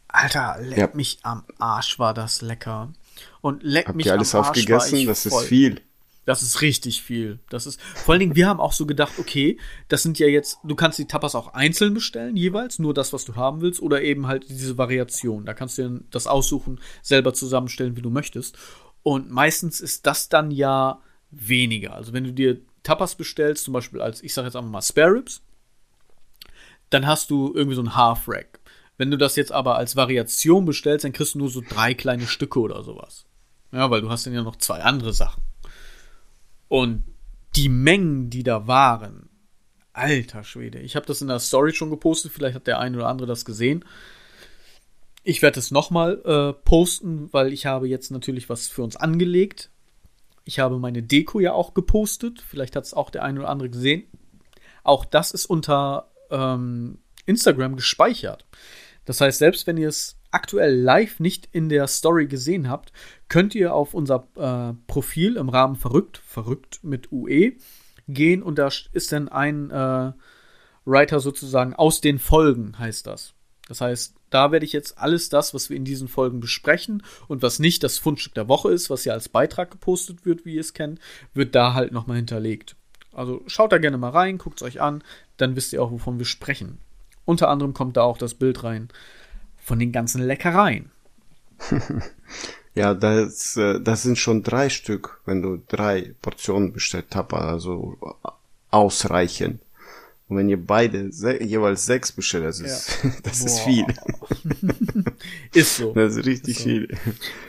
[0.08, 0.90] Alter, leck ja.
[0.94, 2.92] mich am Arsch, war das lecker.
[3.40, 5.06] Und leck Habt mich ihr alles am Arsch aufgegessen?
[5.06, 5.42] das voll.
[5.42, 5.80] ist viel.
[6.24, 7.40] Das ist richtig viel.
[7.50, 10.58] Das ist vor allen Dingen, wir haben auch so gedacht, okay, das sind ja jetzt,
[10.64, 14.02] du kannst die Tapas auch einzeln bestellen, jeweils, nur das, was du haben willst, oder
[14.02, 15.44] eben halt diese Variation.
[15.44, 18.56] Da kannst du dir das aussuchen, selber zusammenstellen, wie du möchtest.
[19.04, 21.94] Und meistens ist das dann ja weniger.
[21.94, 25.12] Also wenn du dir Tapas bestellst, zum Beispiel als, ich sage jetzt einfach mal Spare
[25.12, 25.42] Ribs,
[26.90, 28.58] dann hast du irgendwie so ein Half Rack.
[28.96, 32.26] Wenn du das jetzt aber als Variation bestellst, dann kriegst du nur so drei kleine
[32.26, 33.26] Stücke oder sowas.
[33.72, 35.42] Ja, weil du hast dann ja noch zwei andere Sachen.
[36.68, 37.04] Und
[37.56, 39.28] die Mengen, die da waren,
[39.92, 40.78] alter Schwede.
[40.80, 43.44] Ich habe das in der Story schon gepostet, vielleicht hat der eine oder andere das
[43.44, 43.84] gesehen.
[45.24, 49.70] Ich werde es nochmal äh, posten, weil ich habe jetzt natürlich was für uns angelegt.
[50.44, 52.44] Ich habe meine Deko ja auch gepostet.
[52.46, 54.04] Vielleicht hat es auch der eine oder andere gesehen.
[54.82, 58.44] Auch das ist unter ähm, Instagram gespeichert.
[59.06, 62.92] Das heißt, selbst wenn ihr es aktuell live nicht in der Story gesehen habt,
[63.28, 67.52] könnt ihr auf unser äh, Profil im Rahmen verrückt, verrückt mit UE,
[68.08, 70.12] gehen und da ist dann ein äh,
[70.84, 73.32] Writer sozusagen aus den Folgen, heißt das.
[73.68, 77.42] Das heißt, da werde ich jetzt alles das, was wir in diesen Folgen besprechen und
[77.42, 80.60] was nicht das Fundstück der Woche ist, was ja als Beitrag gepostet wird, wie ihr
[80.60, 80.98] es kennt,
[81.34, 82.74] wird da halt nochmal hinterlegt.
[83.12, 85.04] Also schaut da gerne mal rein, guckt es euch an,
[85.36, 86.78] dann wisst ihr auch, wovon wir sprechen.
[87.24, 88.88] Unter anderem kommt da auch das Bild rein
[89.56, 90.90] von den ganzen Leckereien.
[92.74, 97.96] ja, das, äh, das sind schon drei Stück, wenn du drei Portionen bestellt hast, also
[98.70, 99.60] ausreichend.
[100.28, 103.10] Und wenn ihr beide se jeweils sechs bestellt, das ist, ja.
[103.22, 103.86] das ist viel.
[105.52, 105.92] ist so.
[105.92, 106.64] Das ist richtig ist so.
[106.64, 106.88] viel.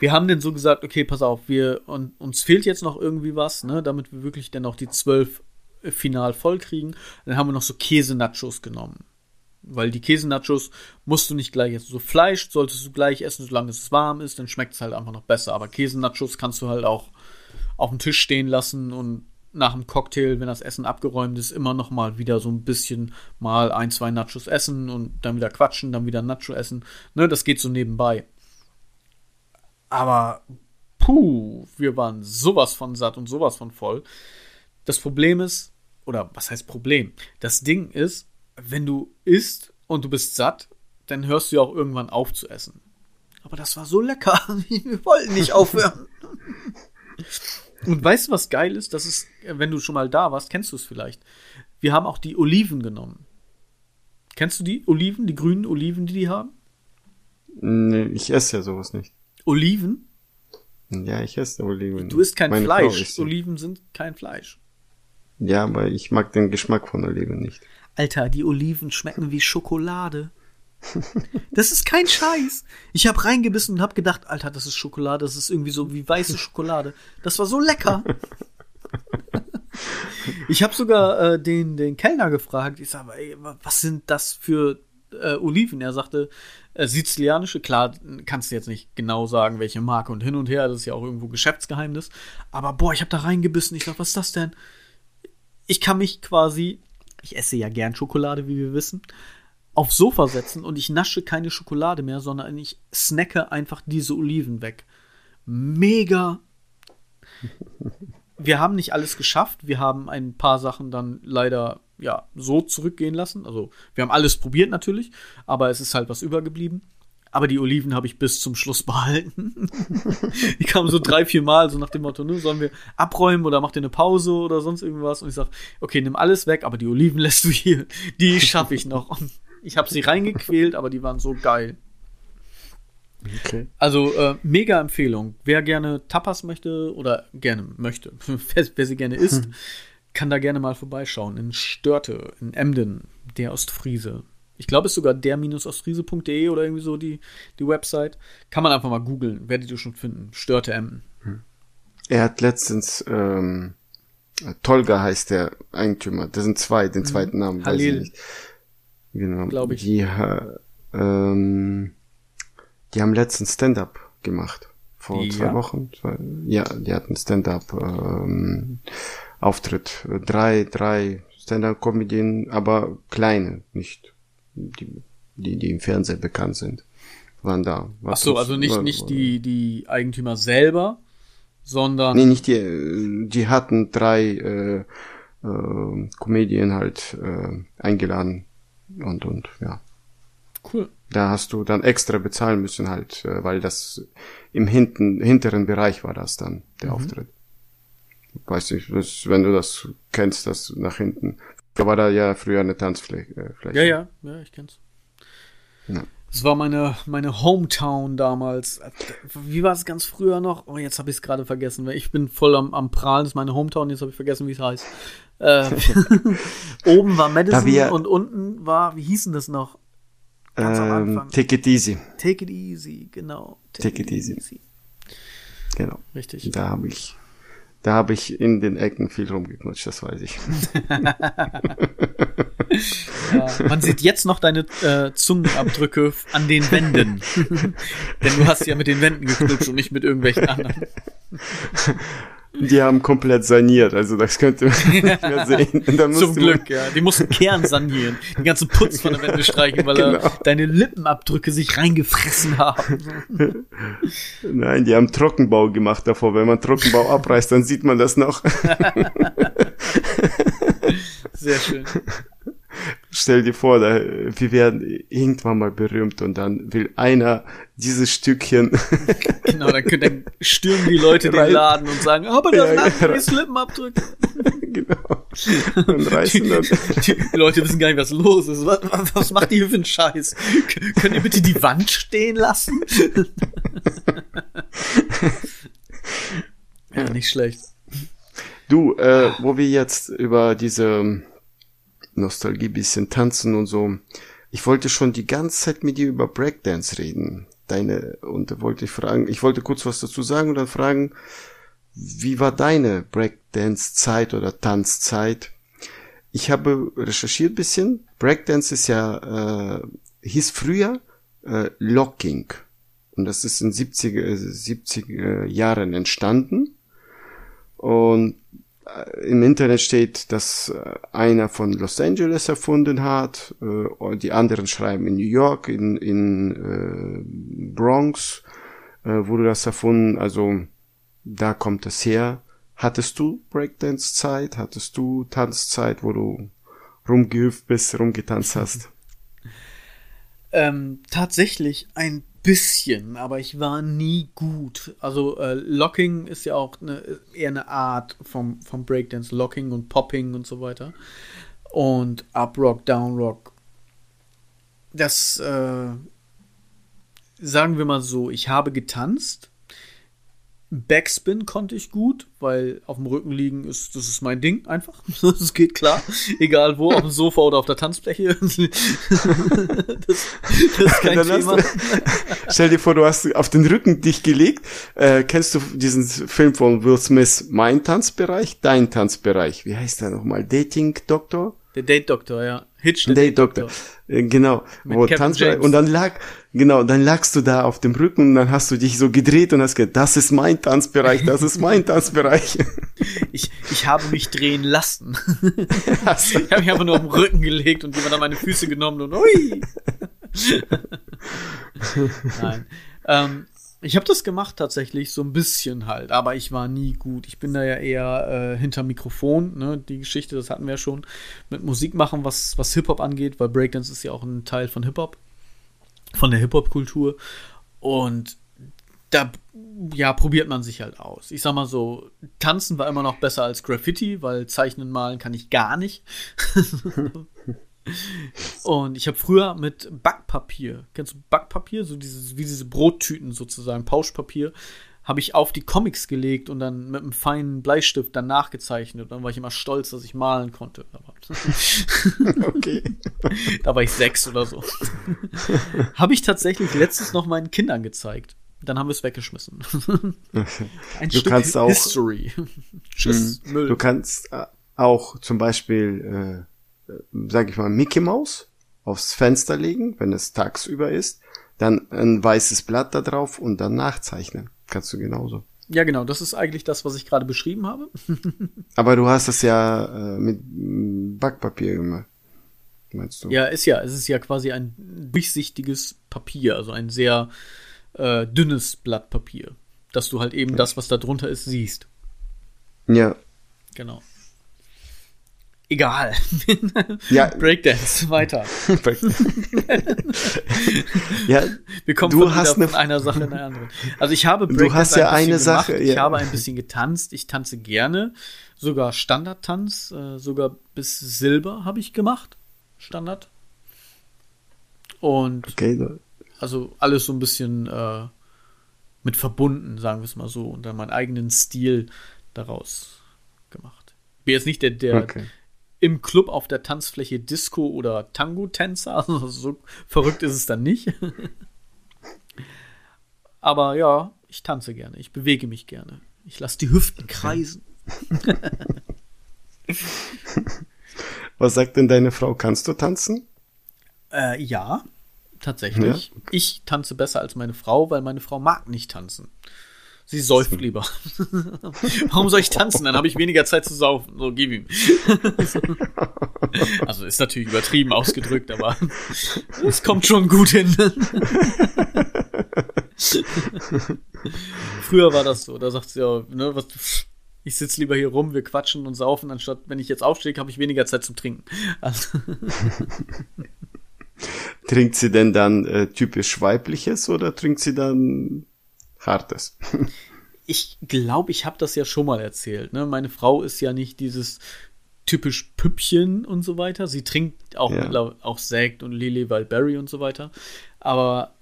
[0.00, 3.34] Wir haben denn so gesagt, okay, pass auf, wir, und, uns fehlt jetzt noch irgendwie
[3.34, 5.42] was, ne, damit wir wirklich dann auch die zwölf
[5.82, 6.94] final voll kriegen.
[7.24, 9.04] Dann haben wir noch so Käse-Nachos genommen.
[9.62, 10.70] Weil die Käse-Nachos
[11.06, 11.90] musst du nicht gleich essen.
[11.90, 15.12] So Fleisch solltest du gleich essen, solange es warm ist, dann schmeckt es halt einfach
[15.12, 15.54] noch besser.
[15.54, 17.08] Aber Käse-Nachos kannst du halt auch
[17.78, 19.26] auf dem Tisch stehen lassen und
[19.56, 23.14] nach dem Cocktail, wenn das Essen abgeräumt ist, immer noch mal wieder so ein bisschen
[23.38, 26.84] mal ein, zwei Nachos essen und dann wieder quatschen, dann wieder Nacho essen.
[27.14, 28.26] Ne, das geht so nebenbei.
[29.88, 30.42] Aber
[30.98, 34.02] puh, wir waren sowas von satt und sowas von voll.
[34.84, 35.72] Das Problem ist,
[36.04, 37.12] oder was heißt Problem?
[37.40, 40.68] Das Ding ist, wenn du isst und du bist satt,
[41.06, 42.80] dann hörst du ja auch irgendwann auf zu essen.
[43.42, 44.40] Aber das war so lecker.
[44.68, 46.08] Wir wollten nicht aufhören.
[47.86, 48.94] und weißt du, was geil ist?
[48.94, 51.22] Das ist, wenn du schon mal da warst, kennst du es vielleicht.
[51.80, 53.26] Wir haben auch die Oliven genommen.
[54.34, 56.50] Kennst du die Oliven, die grünen Oliven, die die haben?
[57.60, 59.14] Nee, ich esse ja sowas nicht.
[59.44, 60.08] Oliven?
[60.90, 62.08] Ja, ich esse Oliven.
[62.08, 63.18] Du isst kein Meine Fleisch.
[63.18, 64.60] Oliven sind kein Fleisch.
[65.38, 67.60] Ja, aber ich mag den Geschmack von Oliven nicht.
[67.94, 70.30] Alter, die Oliven schmecken wie Schokolade.
[71.50, 72.64] Das ist kein Scheiß.
[72.92, 76.06] Ich habe reingebissen und habe gedacht, Alter, das ist Schokolade, das ist irgendwie so wie
[76.06, 76.92] weiße Schokolade.
[77.22, 78.04] Das war so lecker.
[80.48, 83.12] Ich habe sogar äh, den, den Kellner gefragt, ich sage,
[83.62, 84.80] was sind das für
[85.12, 85.80] äh, Oliven?
[85.80, 86.30] Er sagte,
[86.74, 87.94] äh, sizilianische, klar,
[88.24, 90.94] kannst du jetzt nicht genau sagen, welche Marke und hin und her, das ist ja
[90.94, 92.08] auch irgendwo Geschäftsgeheimnis.
[92.50, 94.52] Aber boah, ich habe da reingebissen, ich sag, was ist das denn?
[95.66, 96.80] ich kann mich quasi,
[97.22, 99.02] ich esse ja gern Schokolade, wie wir wissen,
[99.76, 104.62] aufs Sofa setzen und ich nasche keine Schokolade mehr, sondern ich snacke einfach diese Oliven
[104.62, 104.86] weg.
[105.44, 106.40] Mega.
[108.38, 109.66] Wir haben nicht alles geschafft.
[109.66, 113.46] Wir haben ein paar Sachen dann leider ja so zurückgehen lassen.
[113.46, 115.10] Also wir haben alles probiert natürlich,
[115.46, 116.82] aber es ist halt was übergeblieben.
[117.30, 119.68] Aber die Oliven habe ich bis zum Schluss behalten.
[120.58, 123.60] die kamen so drei, vier Mal, so nach dem Motto, ne, sollen wir abräumen oder
[123.60, 125.20] macht ihr eine Pause oder sonst irgendwas?
[125.20, 127.86] Und ich sage, okay, nimm alles weg, aber die Oliven lässt du hier.
[128.20, 129.10] Die schaffe ich noch.
[129.10, 129.30] Und
[129.66, 131.76] ich habe sie reingequält, aber die waren so geil.
[133.44, 133.66] Okay.
[133.78, 135.34] Also äh, mega Empfehlung.
[135.44, 139.48] Wer gerne Tapas möchte oder gerne möchte, wer, wer sie gerne isst,
[140.14, 141.36] kann da gerne mal vorbeischauen.
[141.36, 144.22] In Störte, in Emden, der Ostfriese.
[144.56, 147.18] Ich glaube, es ist sogar der-ostfriese.de oder irgendwie so die,
[147.58, 148.18] die Website.
[148.50, 150.28] Kann man einfach mal googeln, werdet ihr schon finden.
[150.30, 151.02] Störte Emden.
[151.22, 151.42] Hm.
[152.08, 153.74] Er hat letztens, ähm,
[154.62, 156.28] Tolga heißt der Eigentümer.
[156.28, 157.06] Das sind zwei, den mhm.
[157.06, 157.96] zweiten Namen Halil.
[157.96, 158.22] weiß ich nicht.
[159.16, 159.46] Genau.
[159.46, 159.82] Glaube ich.
[159.82, 160.06] Die,
[160.92, 161.92] ähm,
[162.94, 164.68] die haben letztens Stand-up gemacht.
[164.98, 165.54] Vor die, zwei ja.
[165.54, 165.90] Wochen.
[166.00, 168.78] Zwei, ja, die hatten Stand-up ähm,
[169.40, 170.06] Auftritt.
[170.24, 174.12] Drei, drei Stand-up-Comedien, aber kleine, nicht
[174.54, 175.02] die,
[175.36, 176.84] die, die im Fernsehen bekannt sind,
[177.42, 177.88] waren da.
[178.04, 180.98] Ach so, also nicht, war, nicht die, die Eigentümer selber,
[181.62, 182.16] sondern.
[182.16, 184.84] Nee, nicht die, die hatten drei äh,
[185.44, 188.45] äh, Comedien halt äh, eingeladen
[188.98, 189.80] und, und, ja.
[190.72, 190.88] Cool.
[191.10, 194.02] Da hast du dann extra bezahlen müssen halt, äh, weil das
[194.52, 196.94] im hinten, hinteren Bereich war das dann, der mhm.
[196.96, 197.28] Auftritt.
[198.44, 201.38] Weiß nicht, das, wenn du das kennst, das nach hinten.
[201.74, 203.54] Da war da ja früher eine Tanzfläche.
[203.62, 204.78] Äh, ja, ja, ja, ich kenn's.
[205.88, 206.02] Ja.
[206.30, 208.80] Das war meine, meine Hometown damals.
[209.32, 210.66] Wie war es ganz früher noch?
[210.66, 211.88] Oh, jetzt habe ich es gerade vergessen.
[211.88, 213.24] Ich bin voll am, am Prahlen.
[213.24, 213.90] Das ist meine Hometown.
[213.90, 214.84] Jetzt habe ich vergessen, wie es heißt.
[215.38, 215.70] Äh,
[216.86, 219.78] oben war Madison und unten war, wie hießen das noch?
[220.56, 221.30] Ganz ähm, am Anfang.
[221.30, 221.98] Take it easy.
[222.18, 223.58] Take it easy, genau.
[223.72, 224.34] Take, take it, easy.
[224.34, 224.60] easy.
[225.76, 225.98] Genau.
[226.14, 226.50] Richtig.
[226.50, 227.14] Da habe ich,
[227.86, 230.36] da habe ich in den Ecken viel rumgeknutscht, das weiß ich.
[233.32, 237.20] ja, man sieht jetzt noch deine äh, Zungenabdrücke an den Wänden.
[238.24, 240.82] Denn du hast ja mit den Wänden geknutscht und nicht mit irgendwelchen anderen.
[242.60, 246.14] Die haben komplett saniert, also das könnte man nicht mehr sehen.
[246.14, 246.82] Zum Glück, ja.
[246.94, 250.18] Die mussten Kern sanieren, den ganzen Putz von der Wände streichen, weil genau.
[250.18, 252.98] er deine Lippenabdrücke sich reingefressen haben.
[254.42, 256.34] Nein, die haben Trockenbau gemacht davor.
[256.34, 258.42] Wenn man Trockenbau abreißt, dann sieht man das noch.
[261.32, 261.84] Sehr schön.
[263.10, 267.44] Stell dir vor, da, wir werden irgendwann mal berühmt und dann will einer
[267.76, 268.70] dieses Stückchen.
[269.44, 273.20] genau, dann, dann stürmen die Leute den Laden und sagen, aber das ja, ja, die
[273.20, 274.02] Slippenabdrücke.
[274.72, 275.26] genau.
[275.86, 276.62] Und reißen dann.
[276.62, 278.64] Die, die, Leute wissen gar nicht, was los ist.
[278.64, 278.80] Was,
[279.14, 280.34] was macht ihr für einen Scheiß?
[281.00, 282.80] Könnt ihr bitte die Wand stehen lassen?
[286.94, 287.60] ja, nicht schlecht.
[288.68, 291.22] Du, äh, wo wir jetzt über diese
[292.14, 293.98] Nostalgie, bisschen tanzen und so.
[294.50, 297.46] Ich wollte schon die ganze Zeit mit dir über Breakdance reden.
[297.66, 301.12] Deine, und wollte ich fragen, ich wollte kurz was dazu sagen und dann fragen,
[301.94, 305.50] wie war deine Breakdance-Zeit oder Tanzzeit?
[306.30, 308.06] Ich habe recherchiert bisschen.
[308.18, 309.82] Breakdance ist ja, äh,
[310.22, 311.00] hieß früher
[311.44, 312.52] äh, Locking.
[313.12, 316.76] Und das ist in 70er, 70er Jahren entstanden.
[317.78, 318.65] Und äh,
[319.22, 325.06] im Internet steht, dass äh, einer von Los Angeles erfunden hat, äh, die anderen schreiben
[325.06, 328.42] in New York, in, in äh, Bronx
[329.04, 330.60] äh, wurde das erfunden, also
[331.24, 332.42] da kommt es her.
[332.76, 334.58] Hattest du Breakdance-Zeit?
[334.58, 336.50] Hattest du Tanzzeit, wo du
[337.08, 338.90] rumgehüpft bist, rumgetanzt hast?
[340.52, 344.94] Ähm, tatsächlich ein bisschen, aber ich war nie gut.
[345.00, 347.02] Also äh, Locking ist ja auch eine,
[347.34, 350.94] eher eine Art vom, vom Breakdance, Locking und Popping und so weiter.
[351.72, 353.52] Und Up Rock, Down Rock.
[354.92, 355.88] Das, äh,
[357.40, 359.50] sagen wir mal so, ich habe getanzt,
[360.70, 365.02] Backspin konnte ich gut, weil auf dem Rücken liegen ist, das ist mein Ding einfach.
[365.22, 366.02] Das geht klar.
[366.40, 368.36] Egal wo, auf dem Sofa oder auf der Tanzfläche.
[369.08, 370.26] Das,
[370.78, 371.56] das ist kein Thema.
[371.56, 371.62] Du,
[372.48, 374.64] stell dir vor, du hast auf den Rücken dich gelegt.
[374.94, 379.64] Äh, kennst du diesen Film von Will Smith, Mein Tanzbereich, Dein Tanzbereich?
[379.66, 380.44] Wie heißt der nochmal?
[380.44, 381.56] Dating Doktor?
[381.74, 382.66] Der Date Doktor, ja.
[382.80, 383.68] Hitch, der Date Doktor.
[384.08, 385.64] Äh, Genau, Mit wo Kevin Tanz James.
[385.64, 386.18] und dann lag,
[386.56, 389.52] genau, dann lagst du da auf dem Rücken und dann hast du dich so gedreht
[389.52, 392.58] und hast gesagt, das ist mein Tanzbereich, das ist mein Tanzbereich.
[393.32, 395.16] Ich, ich habe mich drehen lassen.
[396.06, 399.00] Ich habe mich einfach nur auf den Rücken gelegt und jemand hat meine Füße genommen
[399.00, 399.60] und ui.
[402.40, 402.66] Nein.
[403.06, 403.46] Ähm,
[403.82, 407.26] ich habe das gemacht tatsächlich so ein bisschen halt, aber ich war nie gut.
[407.26, 409.78] Ich bin da ja eher äh, hinter Mikrofon, ne?
[409.78, 411.06] Die Geschichte, das hatten wir ja schon
[411.50, 414.68] mit Musik machen, was was Hip Hop angeht, weil Breakdance ist ja auch ein Teil
[414.68, 415.16] von Hip Hop,
[416.16, 417.16] von der Hip Hop Kultur
[417.80, 418.36] und
[419.10, 419.30] da
[419.94, 421.30] ja, probiert man sich halt aus.
[421.30, 425.34] Ich sag mal so, tanzen war immer noch besser als Graffiti, weil zeichnen malen kann
[425.34, 426.02] ich gar nicht.
[428.64, 433.84] Und ich habe früher mit Backpapier, kennst du Backpapier, so dieses wie diese Brottüten sozusagen,
[433.84, 434.52] Pauschpapier,
[435.06, 439.10] habe ich auf die Comics gelegt und dann mit einem feinen Bleistift dann nachgezeichnet.
[439.12, 440.84] Dann war ich immer stolz, dass ich malen konnte.
[442.46, 442.82] Okay.
[443.62, 444.62] da war ich sechs oder so.
[445.94, 448.36] habe ich tatsächlich letztens noch meinen Kindern gezeigt.
[448.62, 449.60] Dann haben wir es weggeschmissen.
[450.98, 452.32] Ein Du kannst auch- History.
[452.90, 453.68] Tschüss, Müll.
[453.68, 456.46] Du kannst äh, auch zum Beispiel,
[456.88, 456.92] äh,
[457.28, 458.50] sag ich mal, Mickey Mouse
[458.84, 461.20] aufs Fenster legen, wenn es tagsüber ist,
[461.58, 464.50] dann ein weißes Blatt da drauf und dann nachzeichnen.
[464.66, 465.44] Kannst du genauso.
[465.68, 466.04] ja, genau.
[466.04, 467.90] Das ist eigentlich das, was ich gerade beschrieben habe.
[468.76, 470.40] Aber du hast das ja äh, mit
[471.20, 472.06] Backpapier gemacht.
[472.92, 473.30] Meinst du?
[473.30, 473.80] Ja, ist ja.
[473.82, 477.28] Es ist ja quasi ein durchsichtiges Papier, also ein sehr
[477.94, 479.52] äh, dünnes Blatt Papier.
[479.92, 481.88] Dass du halt eben das, was da drunter ist, siehst.
[482.86, 483.16] Ja.
[483.74, 484.02] Genau.
[485.68, 486.14] Egal.
[487.10, 487.26] Ja.
[487.28, 488.44] Breakdance, weiter.
[491.28, 491.42] ja,
[491.84, 493.68] Wir kommen Du von, hast von einer Sache in eine andere.
[493.98, 495.88] Also ich habe Du hast ja ein bisschen eine Sache, gemacht.
[495.88, 496.02] Ich ja.
[496.02, 497.12] habe ein bisschen getanzt.
[497.12, 498.14] Ich tanze gerne.
[498.56, 499.90] Sogar Standardtanz.
[499.90, 502.36] Äh, sogar bis Silber habe ich gemacht.
[502.78, 503.28] Standard.
[505.00, 505.76] Und okay.
[505.78, 505.98] da-
[506.38, 508.06] also alles so ein bisschen äh,
[509.02, 511.86] mit verbunden, sagen wir es mal so, und dann meinen eigenen Stil
[512.34, 513.00] daraus
[513.50, 513.94] gemacht.
[514.24, 515.24] Bin jetzt nicht der, der Okay.
[515.86, 520.92] Im Club auf der Tanzfläche Disco oder Tango-Tänzer, also so verrückt ist es dann nicht.
[523.40, 526.00] Aber ja, ich tanze gerne, ich bewege mich gerne.
[526.24, 527.64] Ich lasse die Hüften kreisen.
[531.38, 532.34] Was sagt denn deine Frau?
[532.34, 533.28] Kannst du tanzen?
[534.10, 534.82] Äh, ja,
[535.38, 536.10] tatsächlich.
[536.32, 539.28] Ich tanze besser als meine Frau, weil meine Frau mag nicht tanzen.
[540.08, 540.86] Sie säuft lieber.
[542.10, 542.84] Warum soll ich tanzen?
[542.84, 544.14] Dann habe ich weniger Zeit zu saufen.
[544.16, 544.66] So, gib ihm.
[546.86, 548.76] also ist natürlich übertrieben ausgedrückt, aber
[549.66, 550.68] es kommt schon gut hin.
[554.82, 555.58] Früher war das so.
[555.58, 556.66] Da sagt sie ja, ne, was,
[557.42, 560.50] ich sitze lieber hier rum, wir quatschen und saufen, anstatt wenn ich jetzt aufstehe, habe
[560.50, 561.42] ich weniger Zeit zum Trinken.
[561.80, 562.20] Also,
[564.68, 568.45] Trinkt sie denn dann äh, typisch weibliches oder trinkt sie dann
[569.06, 569.58] hartes?
[570.46, 572.72] ich glaube, ich habe das ja schon mal erzählt.
[572.72, 572.86] Ne?
[572.86, 574.38] Meine Frau ist ja nicht dieses
[575.06, 576.86] typisch Püppchen und so weiter.
[576.88, 578.14] Sie trinkt auch, Ja.
[578.22, 580.32] auch Sekt und Lily Wildberry und so weiter.
[580.80, 581.35] Aber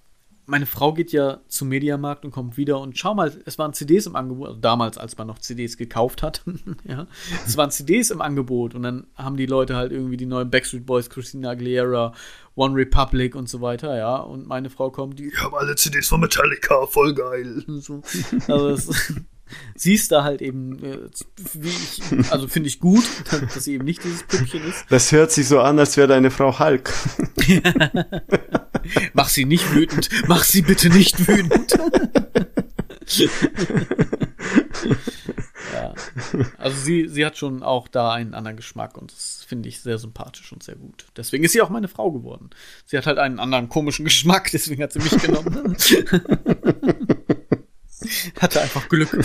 [0.47, 4.07] meine Frau geht ja zum Mediamarkt und kommt wieder und schau mal, es waren CDs
[4.07, 6.43] im Angebot, also damals, als man noch CDs gekauft hat,
[6.85, 7.07] ja,
[7.47, 10.87] es waren CDs im Angebot und dann haben die Leute halt irgendwie die neuen Backstreet
[10.87, 12.13] Boys, Christina Aguilera,
[12.57, 16.09] One Republic und so weiter, ja, und meine Frau kommt, die, ich habe alle CDs
[16.09, 17.65] von Metallica, voll geil.
[17.85, 18.03] So.
[18.49, 19.15] Also es,
[19.75, 20.99] sie ist da halt eben, äh,
[21.55, 24.87] wie ich, also finde ich gut, dass sie eben nicht dieses Püppchen ist.
[24.89, 26.93] Das hört sich so an, als wäre deine Frau Hulk.
[29.13, 30.09] Mach sie nicht wütend.
[30.27, 31.79] Mach sie bitte nicht wütend.
[35.73, 35.95] ja.
[36.59, 39.99] Also sie, sie hat schon auch da einen anderen Geschmack und das finde ich sehr
[39.99, 41.07] sympathisch und sehr gut.
[41.17, 42.51] Deswegen ist sie auch meine Frau geworden.
[42.87, 45.77] Sie hat halt einen anderen komischen Geschmack, deswegen hat sie mich genommen.
[48.39, 49.17] Hatte einfach Glück.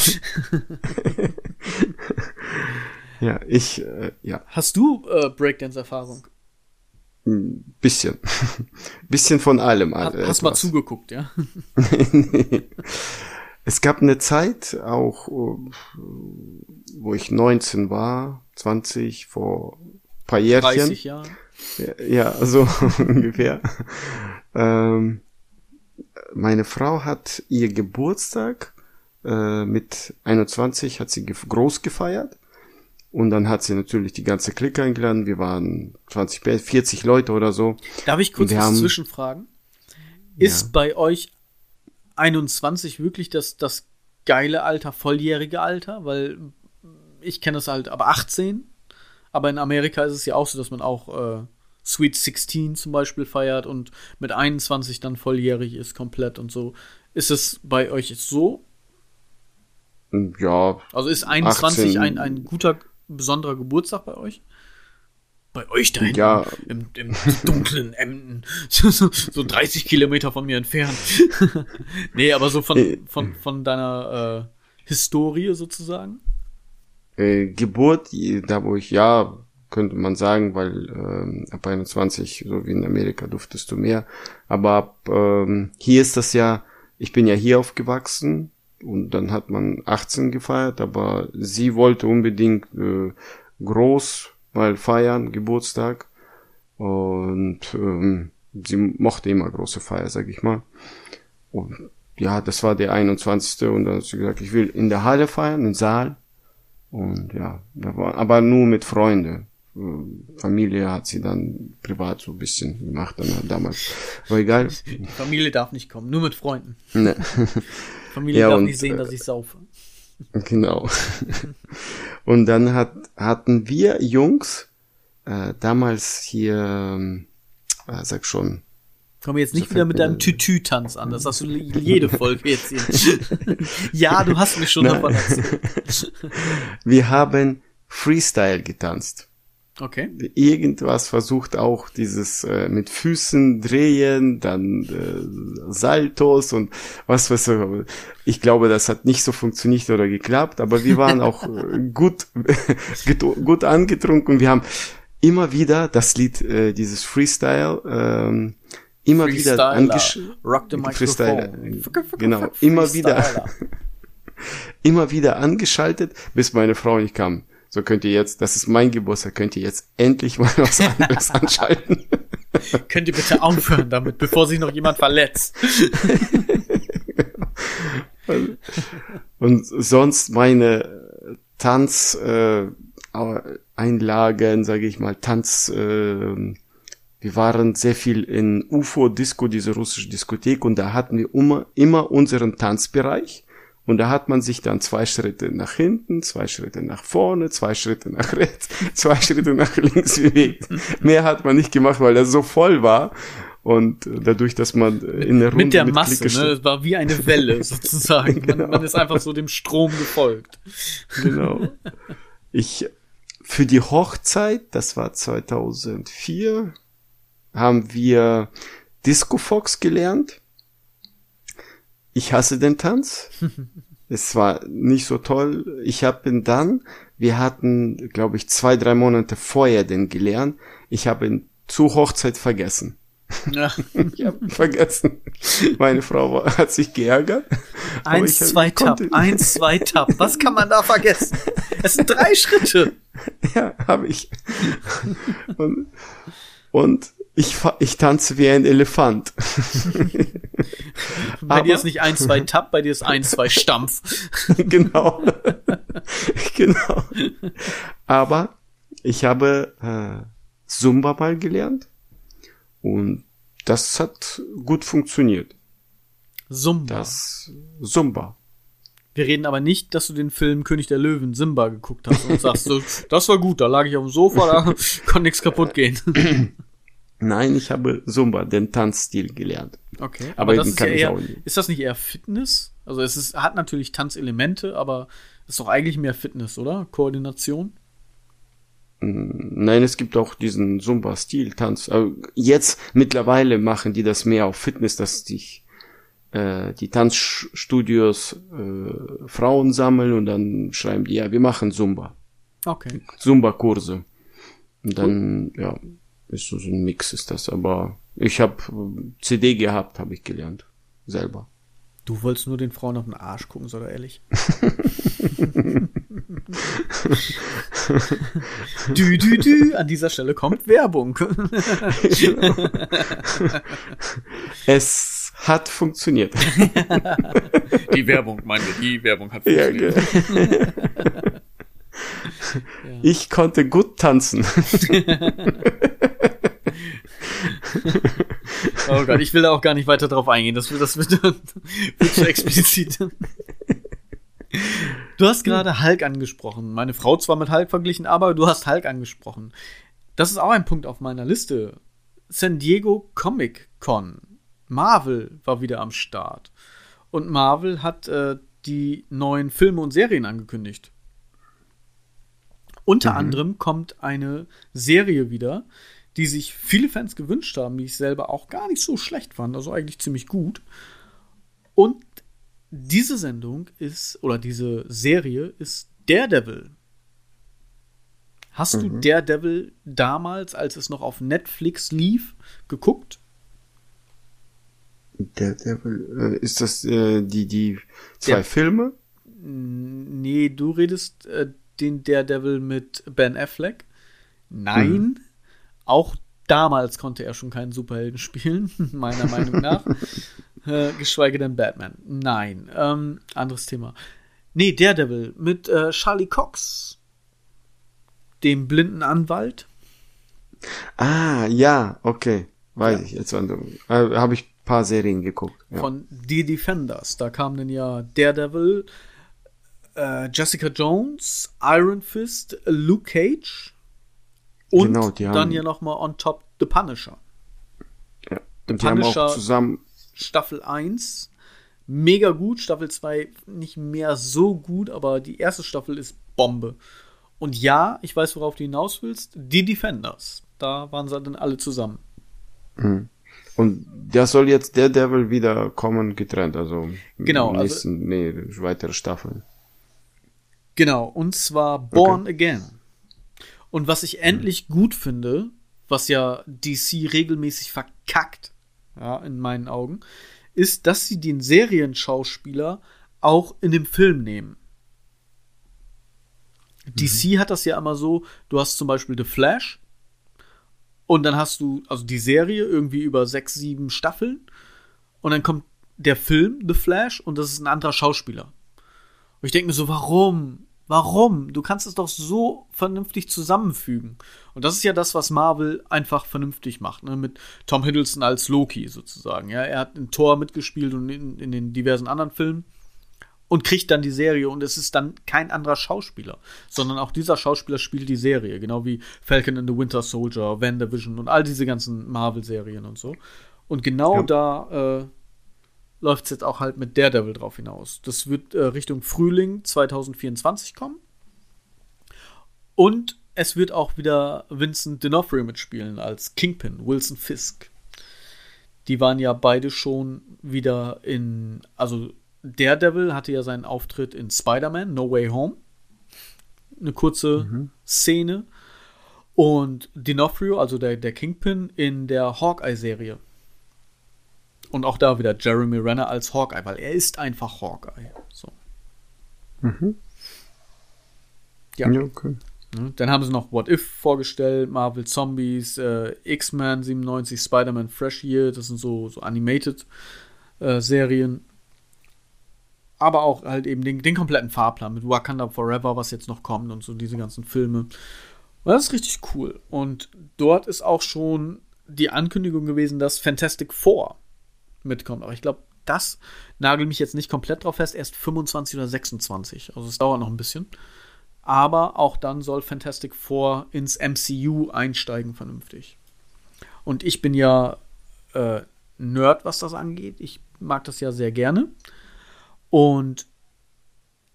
[3.20, 6.28] Ja, ich, äh, ja, Hast du äh, Breakdance-Erfahrung?
[7.30, 8.18] Ein bisschen.
[9.10, 9.94] bisschen von allem.
[9.96, 10.60] Hast, äh, hast mal etwas.
[10.62, 11.32] zugeguckt, ja?
[13.70, 15.72] Es gab eine Zeit, auch äh,
[16.98, 20.88] wo ich 19 war, 20, vor ein paar Jährchen.
[20.88, 21.30] 30 Jahre.
[22.08, 22.68] Ja, so
[22.98, 23.62] ungefähr.
[24.56, 25.22] Ähm,
[26.34, 28.74] meine Frau hat ihr Geburtstag
[29.24, 32.39] äh, mit 21 hat sie groß gefeiert.
[33.12, 35.26] Und dann hat sie natürlich die ganze Clique eingeladen.
[35.26, 37.76] Wir waren 20, 40 Leute oder so.
[38.05, 39.47] Darf ich kurz was haben- zwischenfragen?
[40.38, 40.70] Ist Ja.
[40.74, 41.32] bei euch
[42.16, 43.88] 21 wirklich das, das
[44.26, 46.05] geile Alter, volljährige Alter?
[46.05, 46.38] Weil
[47.22, 48.66] ich kenne das halt ab 18.
[49.32, 51.45] Aber in Amerika ist es ja auch so, dass man auch äh,
[51.86, 53.89] Sweet 16 zum Beispiel feiert und
[54.20, 56.74] mit 21 dann volljährig ist komplett und so.
[57.16, 58.66] Ist es bei euch so?
[60.39, 60.80] Ja.
[60.93, 62.80] Also ist 21 ein, ein guter,
[63.18, 64.41] besonderer Geburtstag bei euch?
[65.51, 66.45] Bei euch da hinten, Ja.
[66.68, 70.95] im, im dunklen Emden, so, so, so 30 Kilometer von mir entfernt.
[72.14, 72.64] nee, aber so Äh.
[72.64, 76.20] von, von, von deiner äh, Historie sozusagen.
[77.18, 78.10] Äh, Geburt,
[78.47, 79.38] da wo ich, ja,
[79.72, 84.05] könnte man sagen, weil ähm, ab 21, so wie in Amerika, durftest du mehr.
[84.47, 86.64] Aber ab, ähm, hier ist das ja,
[86.97, 88.51] ich bin ja hier aufgewachsen
[88.84, 93.12] und dann hat man 18 gefeiert, aber sie wollte unbedingt äh,
[93.64, 96.08] groß mal feiern, Geburtstag.
[96.78, 100.62] Und ähm, sie mochte immer große Feier, sag ich mal.
[101.52, 103.68] Und ja, das war der 21.
[103.70, 106.16] Und dann hat sie gesagt, ich will in der Halle feiern, im Saal.
[106.92, 109.48] Und ja, war, aber nur mit Freunden.
[109.76, 113.94] Äh, Familie hat sie dann privat so ein bisschen gemacht dann damals.
[114.28, 114.70] War egal.
[114.86, 116.76] Die Familie darf nicht kommen, nur mit Freunden.
[116.94, 117.16] Ne,
[118.14, 119.57] Familie Ja, darf und, nicht sehen, äh, dass ich saufe.
[120.34, 120.89] genau.
[122.26, 124.70] Und dann hat, hatten wir Jungs
[125.26, 126.99] äh, damals hier,
[127.88, 128.64] äh, sag schon,
[129.22, 131.10] Komm jetzt nicht so wieder mit deinem Tütü-Tanz an.
[131.10, 133.20] Das hast du jede Folge jetzt hier.
[133.91, 134.93] ja, du hast mir schon Nein.
[134.93, 136.14] davon erzählt.
[136.86, 139.29] wir haben Freestyle getanzt.
[139.82, 140.10] Okay.
[140.36, 146.72] irgendwas versucht auch dieses äh, mit Füßen drehen, dann äh, Saltos und
[147.08, 147.60] was weiß ich.
[148.26, 152.28] Ich glaube, das hat nicht so funktioniert oder geklappt, aber wir waren auch äh, gut
[153.46, 154.40] gut angetrunken.
[154.40, 154.62] Wir haben
[155.22, 158.56] immer wieder das Lied, äh, dieses Freestyle, ähm,
[159.04, 159.70] immer wieder Freestyler.
[159.70, 161.82] angesch Rock the Freestyler, microphone.
[161.82, 163.46] Fuck, fuck, genau, immer wieder
[164.84, 167.44] immer wieder angeschaltet, bis meine Frau nicht kam.
[167.70, 171.30] So könnt ihr jetzt, das ist mein Geburtstag, könnt ihr jetzt endlich mal was anderes
[171.36, 172.05] anschalten.
[172.88, 175.55] Könnt ihr bitte aufhören damit, bevor sich noch jemand verletzt?
[179.39, 182.67] Und sonst meine Tanz äh,
[183.76, 186.53] Einlagen, sage ich mal, Tanz äh,
[187.22, 191.65] wir waren sehr viel in UFO Disco, diese russische Diskothek und da hatten wir immer,
[191.76, 193.43] immer unseren Tanzbereich
[193.90, 197.74] und da hat man sich dann zwei Schritte nach hinten, zwei Schritte nach vorne, zwei
[197.74, 200.70] Schritte nach rechts, zwei Schritte nach links bewegt.
[201.02, 203.12] Mehr hat man nicht gemacht, weil das so voll war
[203.64, 206.52] und äh, dadurch, dass man äh, in der Runde mit der Masse, Clique ne?
[206.52, 208.44] Es war wie eine Welle sozusagen.
[208.44, 208.58] Genau.
[208.58, 210.60] Man, man ist einfach so dem Strom gefolgt.
[211.24, 211.70] Genau.
[212.52, 212.88] Ich,
[213.42, 216.76] für die Hochzeit, das war 2004,
[217.56, 218.50] haben wir
[219.04, 220.39] Disco Fox gelernt.
[222.14, 223.30] Ich hasse den Tanz.
[224.10, 225.82] es war nicht so toll.
[225.84, 226.82] Ich habe ihn dann,
[227.18, 230.57] wir hatten, glaube ich, zwei, drei Monate vorher den gelernt.
[230.89, 232.97] Ich habe ihn zur Hochzeit vergessen.
[233.51, 233.72] Ja.
[234.14, 235.22] Ich habe ihn vergessen.
[235.78, 237.45] Meine Frau war, hat sich geärgert.
[238.03, 240.10] Eins, zwei, Tab, eins, zwei, Tab.
[240.18, 241.38] Was kann man da vergessen?
[241.84, 242.93] Es sind drei Schritte.
[243.53, 244.30] Ja, habe ich.
[245.57, 245.88] Und,
[246.72, 249.32] und ich, ich tanze wie ein Elefant.
[251.42, 254.02] Bei Aber- dir ist nicht eins, zwei, Tab, bei dir ist eins, zwei, Stampf.
[254.58, 255.24] genau.
[256.56, 257.04] genau.
[258.08, 258.56] Aber
[259.04, 260.26] ich habe äh,
[260.66, 261.88] Zumba mal gelernt
[262.82, 263.24] und
[263.64, 265.56] das hat gut funktioniert.
[266.50, 266.96] Sumba.
[266.96, 268.36] Das Zumba.
[269.16, 272.42] Wir reden aber nicht, dass du den Film König der Löwen Simba geguckt hast und
[272.42, 272.70] sagst,
[273.10, 274.74] das war gut, da lag ich auf dem Sofa, da
[275.06, 275.98] konnte nichts kaputt gehen.
[277.20, 279.78] Nein, ich habe Zumba, den Tanzstil gelernt.
[279.99, 281.38] Okay, Aber aber das ist ja eher, auch nicht.
[281.43, 282.74] ist das nicht eher Fitness?
[282.86, 285.07] Also es ist, hat natürlich Tanzelemente, aber
[285.47, 286.88] ist doch eigentlich mehr Fitness, oder?
[286.91, 287.74] Koordination?
[289.01, 291.89] Nein, es gibt auch diesen Zumba-Stil, Tanz.
[291.89, 295.65] Aber jetzt mittlerweile machen die das mehr auf Fitness, dass sich
[296.32, 302.15] äh, die Tanzstudios äh, Frauen sammeln und dann schreiben die, ja, wir machen Zumba.
[302.65, 303.01] Okay.
[303.17, 304.03] Zumba-Kurse.
[304.84, 305.78] Und dann, ja,
[306.30, 307.50] ist so, ein Mix ist das.
[307.50, 308.56] Aber ich habe
[309.22, 310.66] CD gehabt, habe ich gelernt.
[311.08, 311.48] Selber.
[312.06, 314.22] Du wolltest nur den Frauen auf den Arsch gucken, sei doch ehrlich.
[318.96, 319.74] dü, dü, dü.
[319.76, 321.18] An dieser Stelle kommt Werbung.
[324.66, 326.34] Es hat funktioniert.
[327.96, 329.94] Die Werbung, meine die Werbung hat ja, ge-
[333.02, 334.46] Ich konnte gut tanzen.
[338.90, 340.56] Oh Gott, ich will da auch gar nicht weiter drauf eingehen.
[340.56, 342.98] Das, wird- das wird, wird zu explizit.
[345.18, 346.74] Du hast gerade Hulk angesprochen.
[346.74, 349.54] Meine Frau zwar mit Hulk verglichen, aber du hast Hulk angesprochen.
[350.16, 351.80] das ist auch ein Punkt auf meiner Liste.
[352.30, 354.22] San Diego Comic Con.
[354.68, 356.52] Marvel war wieder am Start.
[357.12, 360.92] Und Marvel hat äh, die neuen Filme und Serien angekündigt.
[362.86, 363.18] Unter mhm.
[363.18, 365.66] anderem kommt eine Serie wieder,
[366.18, 369.55] die sich viele Fans gewünscht haben, die ich selber auch gar nicht so schlecht fand,
[369.55, 370.62] also eigentlich ziemlich gut.
[371.76, 372.03] Und
[372.72, 376.72] diese Sendung ist, oder diese Serie ist Daredevil.
[378.51, 379.01] Hast mhm.
[379.01, 382.36] du Daredevil damals, als es noch auf Netflix lief,
[382.68, 383.20] geguckt?
[385.18, 387.80] Daredevil, äh, ist das äh, die, die
[388.20, 388.93] zwei Der, Filme?
[389.41, 393.86] Nee, du redest äh, den Daredevil mit Ben Affleck.
[394.49, 395.20] Nein, mhm.
[395.90, 396.16] Auch
[396.48, 399.86] damals konnte er schon keinen Superhelden spielen, meiner Meinung nach.
[400.66, 401.96] äh, geschweige denn Batman.
[402.06, 403.94] Nein, ähm, anderes Thema.
[404.54, 406.98] Nee, Daredevil mit äh, Charlie Cox,
[408.44, 409.68] dem blinden Anwalt.
[410.98, 412.48] Ah, ja, okay.
[412.76, 413.06] Weiß ja.
[413.06, 413.34] ich jetzt.
[413.34, 413.48] Äh,
[413.88, 415.66] Habe ich ein paar Serien geguckt.
[415.70, 415.80] Ja.
[415.80, 417.18] Von The Defenders.
[417.18, 418.86] Da kam dann ja Daredevil,
[419.96, 423.74] äh, Jessica Jones, Iron Fist, Luke Cage
[424.72, 427.17] und genau, dann ja noch mal on top The Punisher.
[428.30, 429.80] Ja, The Punisher zusammen
[430.13, 431.30] Staffel 1
[431.89, 436.76] mega gut, Staffel 2 nicht mehr so gut, aber die erste Staffel ist Bombe.
[437.39, 440.43] Und ja, ich weiß, worauf du hinaus willst, die Defenders.
[440.59, 441.99] Da waren sie dann alle zusammen.
[442.76, 443.09] Mhm.
[443.55, 448.93] Und der soll jetzt der Devil wieder kommen, getrennt, also genau, nächsten, also, nee, weitere
[448.93, 449.43] Staffeln.
[450.76, 452.30] Genau, und zwar Born okay.
[452.30, 452.79] Again.
[453.72, 455.49] Und was ich endlich gut finde,
[455.88, 458.53] was ja DC regelmäßig verkackt,
[458.99, 459.99] ja, in meinen Augen,
[460.53, 462.82] ist, dass sie den Serienschauspieler
[463.22, 464.57] auch in dem Film nehmen.
[466.86, 466.93] Mhm.
[466.95, 469.80] DC hat das ja immer so, du hast zum Beispiel The Flash
[471.07, 474.41] und dann hast du also die Serie irgendwie über sechs, sieben Staffeln
[475.22, 475.63] und dann kommt
[475.97, 478.45] der Film The Flash und das ist ein anderer Schauspieler.
[479.41, 480.65] Und ich denke mir so, warum?
[480.90, 481.54] Warum?
[481.54, 484.18] Du kannst es doch so vernünftig zusammenfügen.
[484.56, 487.16] Und das ist ja das, was Marvel einfach vernünftig macht, ne?
[487.16, 489.52] Mit Tom Hiddleston als Loki sozusagen.
[489.52, 492.66] Ja, er hat in Thor mitgespielt und in, in den diversen anderen Filmen
[493.50, 497.38] und kriegt dann die Serie und es ist dann kein anderer Schauspieler, sondern auch dieser
[497.38, 501.68] Schauspieler spielt die Serie, genau wie Falcon and the Winter Soldier, WandaVision und all diese
[501.68, 503.16] ganzen Marvel-Serien und so.
[503.68, 504.24] Und genau ja.
[504.24, 505.06] da äh,
[506.02, 508.02] läuft es jetzt auch halt mit Daredevil drauf hinaus.
[508.04, 511.00] Das wird äh, Richtung Frühling 2024 kommen.
[512.76, 517.70] Und es wird auch wieder Vincent D'Onofrio mitspielen als Kingpin, Wilson Fisk.
[518.88, 522.12] Die waren ja beide schon wieder in, also
[522.43, 525.58] Daredevil hatte ja seinen Auftritt in Spider-Man, No Way Home.
[526.80, 527.72] Eine kurze mhm.
[527.86, 528.45] Szene.
[529.36, 533.20] Und D'Onofrio, also der, der Kingpin, in der Hawkeye-Serie.
[534.70, 538.11] Und auch da wieder Jeremy Renner als Hawkeye, weil er ist einfach Hawkeye.
[538.30, 538.51] So.
[539.61, 539.95] Mhm.
[541.78, 541.89] Ja.
[541.89, 542.36] ja okay.
[542.78, 548.24] Ne, dann haben sie noch What If vorgestellt, Marvel Zombies, äh, X-Men 97, Spider-Man Fresh
[548.24, 549.88] Year, das sind so, so Animated
[550.59, 551.45] äh, Serien.
[552.99, 556.72] Aber auch halt eben den, den kompletten Fahrplan mit Wakanda Forever, was jetzt noch kommt
[556.72, 557.88] und so diese ganzen Filme.
[558.63, 559.59] Und das ist richtig cool.
[559.70, 564.17] Und dort ist auch schon die Ankündigung gewesen, dass Fantastic Four
[564.84, 565.24] mitkommt.
[565.24, 566.20] Aber ich glaube, das
[566.60, 569.76] nagelt mich jetzt nicht komplett drauf fest, erst 25 oder 26.
[569.76, 570.68] Also es dauert noch ein bisschen.
[571.42, 575.98] Aber auch dann soll Fantastic Four ins MCU einsteigen, vernünftig.
[576.84, 577.78] Und ich bin ja
[578.34, 578.62] äh,
[578.98, 580.18] Nerd, was das angeht.
[580.20, 581.70] Ich mag das ja sehr gerne.
[582.70, 583.26] Und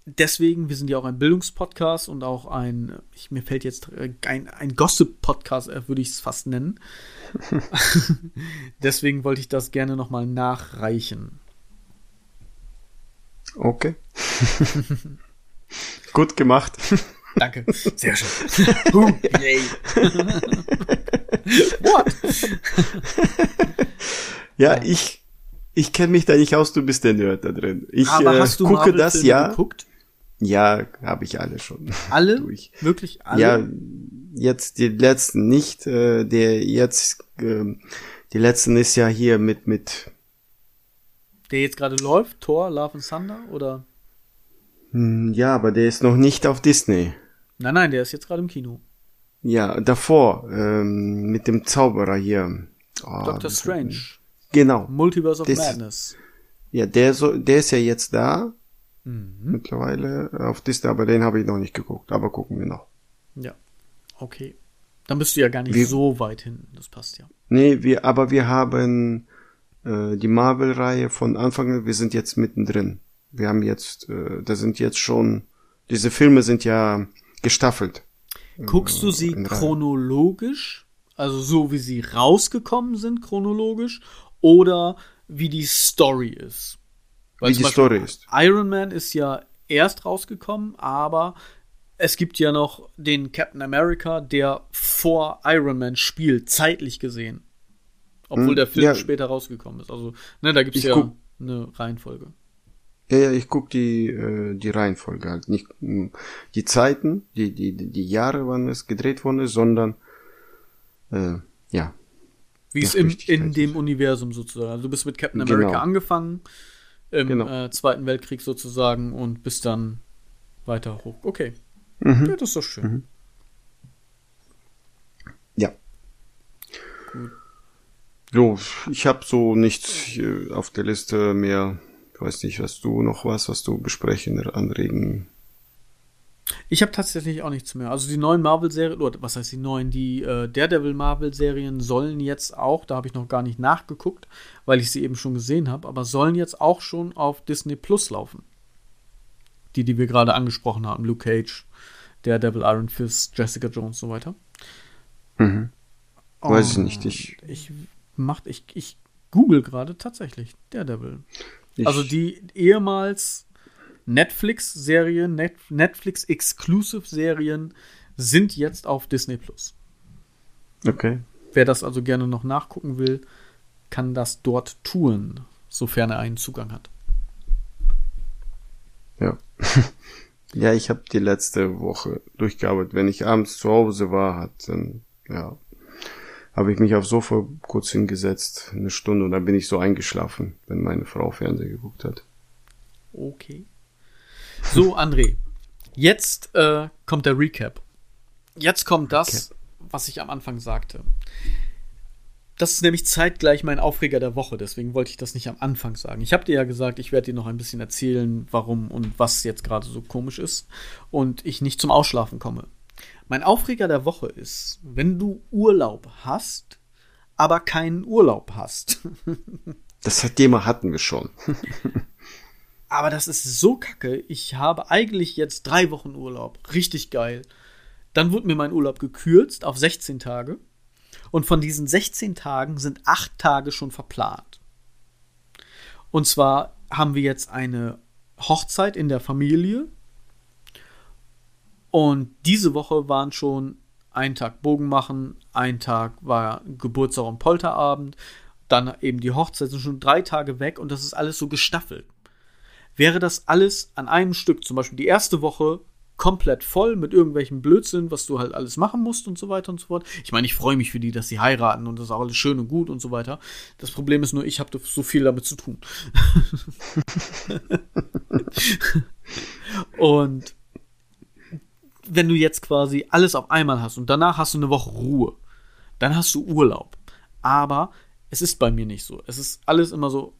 [0.06, 4.12] deswegen, wir sind ja auch ein Bildungspodcast und auch ein, ich, mir fällt jetzt äh,
[4.26, 6.80] ein, ein Gossip-Podcast, äh, würde ich es fast nennen.
[8.82, 11.40] deswegen wollte ich das gerne nochmal nachreichen.
[13.56, 13.94] Okay.
[16.12, 16.76] Gut gemacht.
[17.36, 17.64] Danke.
[17.72, 18.74] Sehr schön.
[18.94, 19.60] Uh, yay.
[21.80, 22.14] What?
[24.56, 25.24] ja, ich
[25.74, 27.88] ich kenne mich da nicht aus, du bist der Nerd da drin.
[27.90, 29.48] Ich Aber hast du äh, gucke das ja.
[29.48, 29.86] Geguckt?
[30.40, 31.90] Ja, habe ich alle schon.
[32.10, 32.40] Alle?
[32.40, 32.72] Durch.
[32.80, 33.40] Wirklich alle?
[33.40, 33.68] Ja,
[34.34, 35.86] jetzt die letzten nicht.
[35.86, 37.64] Äh, der jetzt, äh,
[38.32, 40.10] die letzten ist ja hier mit mit.
[41.50, 43.84] Der jetzt gerade läuft, Thor, Love and Thunder oder?
[44.90, 47.12] Hm, ja, aber der ist noch nicht auf Disney.
[47.58, 48.80] Nein, nein, der ist jetzt gerade im Kino.
[49.42, 52.66] Ja, davor ähm, mit dem Zauberer hier.
[53.04, 53.96] Oh, Doctor Strange.
[54.52, 54.86] Genau.
[54.88, 56.16] Multiverse of das, Madness.
[56.70, 58.52] Ja, der so, der ist ja jetzt da.
[59.04, 59.36] Mhm.
[59.42, 62.10] Mittlerweile auf Disney, aber den habe ich noch nicht geguckt.
[62.12, 62.86] Aber gucken wir noch.
[63.36, 63.54] Ja.
[64.18, 64.54] Okay.
[65.06, 66.68] Dann bist du ja gar nicht Wir- so weit hinten.
[66.74, 67.28] Das passt ja.
[67.48, 69.26] Nee, wir, aber wir haben
[69.84, 73.00] äh, die Marvel-Reihe von Anfang an, wir sind jetzt mittendrin.
[73.32, 75.42] Wir haben jetzt, äh, da sind jetzt schon,
[75.90, 77.06] diese Filme sind ja
[77.42, 78.02] gestaffelt.
[78.64, 80.86] Guckst du sie chronologisch,
[81.16, 84.00] also so wie sie rausgekommen sind, chronologisch,
[84.40, 84.96] oder
[85.28, 86.78] wie die Story ist?
[87.40, 88.26] Weil Wie die Beispiel Story ist.
[88.32, 91.34] Iron Man ist ja erst rausgekommen, aber
[91.96, 97.42] es gibt ja noch den Captain America, der vor Iron Man spielt, zeitlich gesehen.
[98.28, 98.94] Obwohl Hm, der Film ja.
[98.94, 99.90] später rausgekommen ist.
[99.90, 100.12] Also,
[100.42, 102.32] ne, da gibt es ja guck- eine Reihenfolge.
[103.10, 105.48] Ja, ja, ich guck die, äh, die Reihenfolge halt.
[105.48, 106.10] Nicht mh,
[106.54, 109.94] die Zeiten, die, die, die Jahre, wann es gedreht worden ist, sondern
[111.12, 111.34] äh,
[111.70, 111.92] ja.
[112.72, 114.70] Wie es im, in dem Universum sozusagen.
[114.70, 115.54] Also du bist mit Captain Genau.
[115.54, 116.40] America angefangen,
[117.14, 117.64] im Genau.
[117.66, 120.00] äh, Zweiten Weltkrieg sozusagen und bist dann
[120.66, 121.22] weiter hoch.
[121.24, 121.54] Okay.
[122.00, 122.26] Mhm.
[122.26, 123.04] Ja, das ist doch schön.
[125.56, 125.72] Ja.
[128.32, 128.58] So,
[128.90, 131.78] ich habe so nichts äh, auf der Liste mehr.
[132.14, 135.28] Ich weiß nicht, hast du noch was, was du besprechen, anregen?
[136.74, 137.92] Ich habe tatsächlich auch nichts mehr.
[137.92, 142.84] Also die neuen Marvel-Serien, oder was heißt die neuen, die äh, Daredevil-Marvel-Serien sollen jetzt auch,
[142.84, 144.26] da habe ich noch gar nicht nachgeguckt,
[144.64, 148.10] weil ich sie eben schon gesehen habe, aber sollen jetzt auch schon auf Disney Plus
[148.10, 148.42] laufen.
[149.76, 151.64] Die, die wir gerade angesprochen haben, Luke Cage,
[152.22, 154.34] Daredevil, Iron Fist, Jessica Jones und so weiter.
[155.38, 155.70] Mhm.
[156.40, 157.70] Weiß ich nicht, ich- ich
[158.16, 158.96] macht, ich, ich
[159.30, 161.20] google gerade tatsächlich Daredevil.
[161.76, 163.46] Ich, Also die ehemals
[164.06, 167.74] Netflix-Serien, Net Netflix-Exclusive-Serien
[168.16, 169.74] sind jetzt auf Disney Plus.
[170.86, 171.20] Okay.
[171.52, 173.22] Wer das also gerne noch nachgucken will,
[173.90, 176.90] kann das dort tun, sofern er einen Zugang hat.
[179.20, 179.38] Ja.
[180.52, 182.94] ja, ich habe die letzte Woche durchgearbeitet.
[182.94, 185.56] Wenn ich abends zu Hause war, hat dann, ja,
[186.52, 190.56] habe ich mich aufs Sofa kurz hingesetzt, eine Stunde, und dann bin ich so eingeschlafen,
[190.66, 192.24] wenn meine Frau Fernsehen geguckt hat.
[193.12, 193.64] Okay.
[194.72, 195.36] So, André.
[195.94, 197.82] Jetzt äh, kommt der Recap.
[198.56, 201.00] Jetzt kommt das, was ich am Anfang sagte.
[202.58, 205.96] Das ist nämlich zeitgleich mein Aufreger der Woche, deswegen wollte ich das nicht am Anfang
[205.96, 206.20] sagen.
[206.22, 209.42] Ich habe dir ja gesagt, ich werde dir noch ein bisschen erzählen, warum und was
[209.42, 210.68] jetzt gerade so komisch ist
[211.10, 212.68] und ich nicht zum Ausschlafen komme.
[213.26, 216.78] Mein Aufreger der Woche ist, wenn du Urlaub hast,
[217.36, 219.00] aber keinen Urlaub hast.
[220.04, 221.30] Das Thema hatten wir schon.
[222.94, 224.18] Aber das ist so kacke.
[224.28, 226.60] Ich habe eigentlich jetzt drei Wochen Urlaub.
[226.74, 227.42] Richtig geil.
[228.12, 230.60] Dann wurde mir mein Urlaub gekürzt auf 16 Tage.
[231.32, 234.60] Und von diesen 16 Tagen sind acht Tage schon verplant.
[236.12, 237.98] Und zwar haben wir jetzt eine
[238.38, 239.88] Hochzeit in der Familie.
[241.90, 243.78] Und diese Woche waren schon
[244.12, 248.16] ein Tag Bogen machen, ein Tag war Geburtstag und Polterabend,
[248.68, 252.06] dann eben die Hochzeit sind schon drei Tage weg und das ist alles so gestaffelt
[252.96, 255.80] wäre das alles an einem Stück, zum Beispiel die erste Woche
[256.16, 259.80] komplett voll mit irgendwelchem Blödsinn, was du halt alles machen musst und so weiter und
[259.80, 260.06] so fort.
[260.22, 262.36] Ich meine, ich freue mich für die, dass sie heiraten und das ist auch alles
[262.36, 263.40] schön und gut und so weiter.
[263.78, 265.78] Das Problem ist nur, ich habe so viel damit zu tun.
[269.98, 270.54] und
[272.06, 275.34] wenn du jetzt quasi alles auf einmal hast und danach hast du eine Woche Ruhe,
[275.98, 276.96] dann hast du Urlaub.
[277.42, 277.90] Aber
[278.30, 279.22] es ist bei mir nicht so.
[279.26, 280.34] Es ist alles immer so,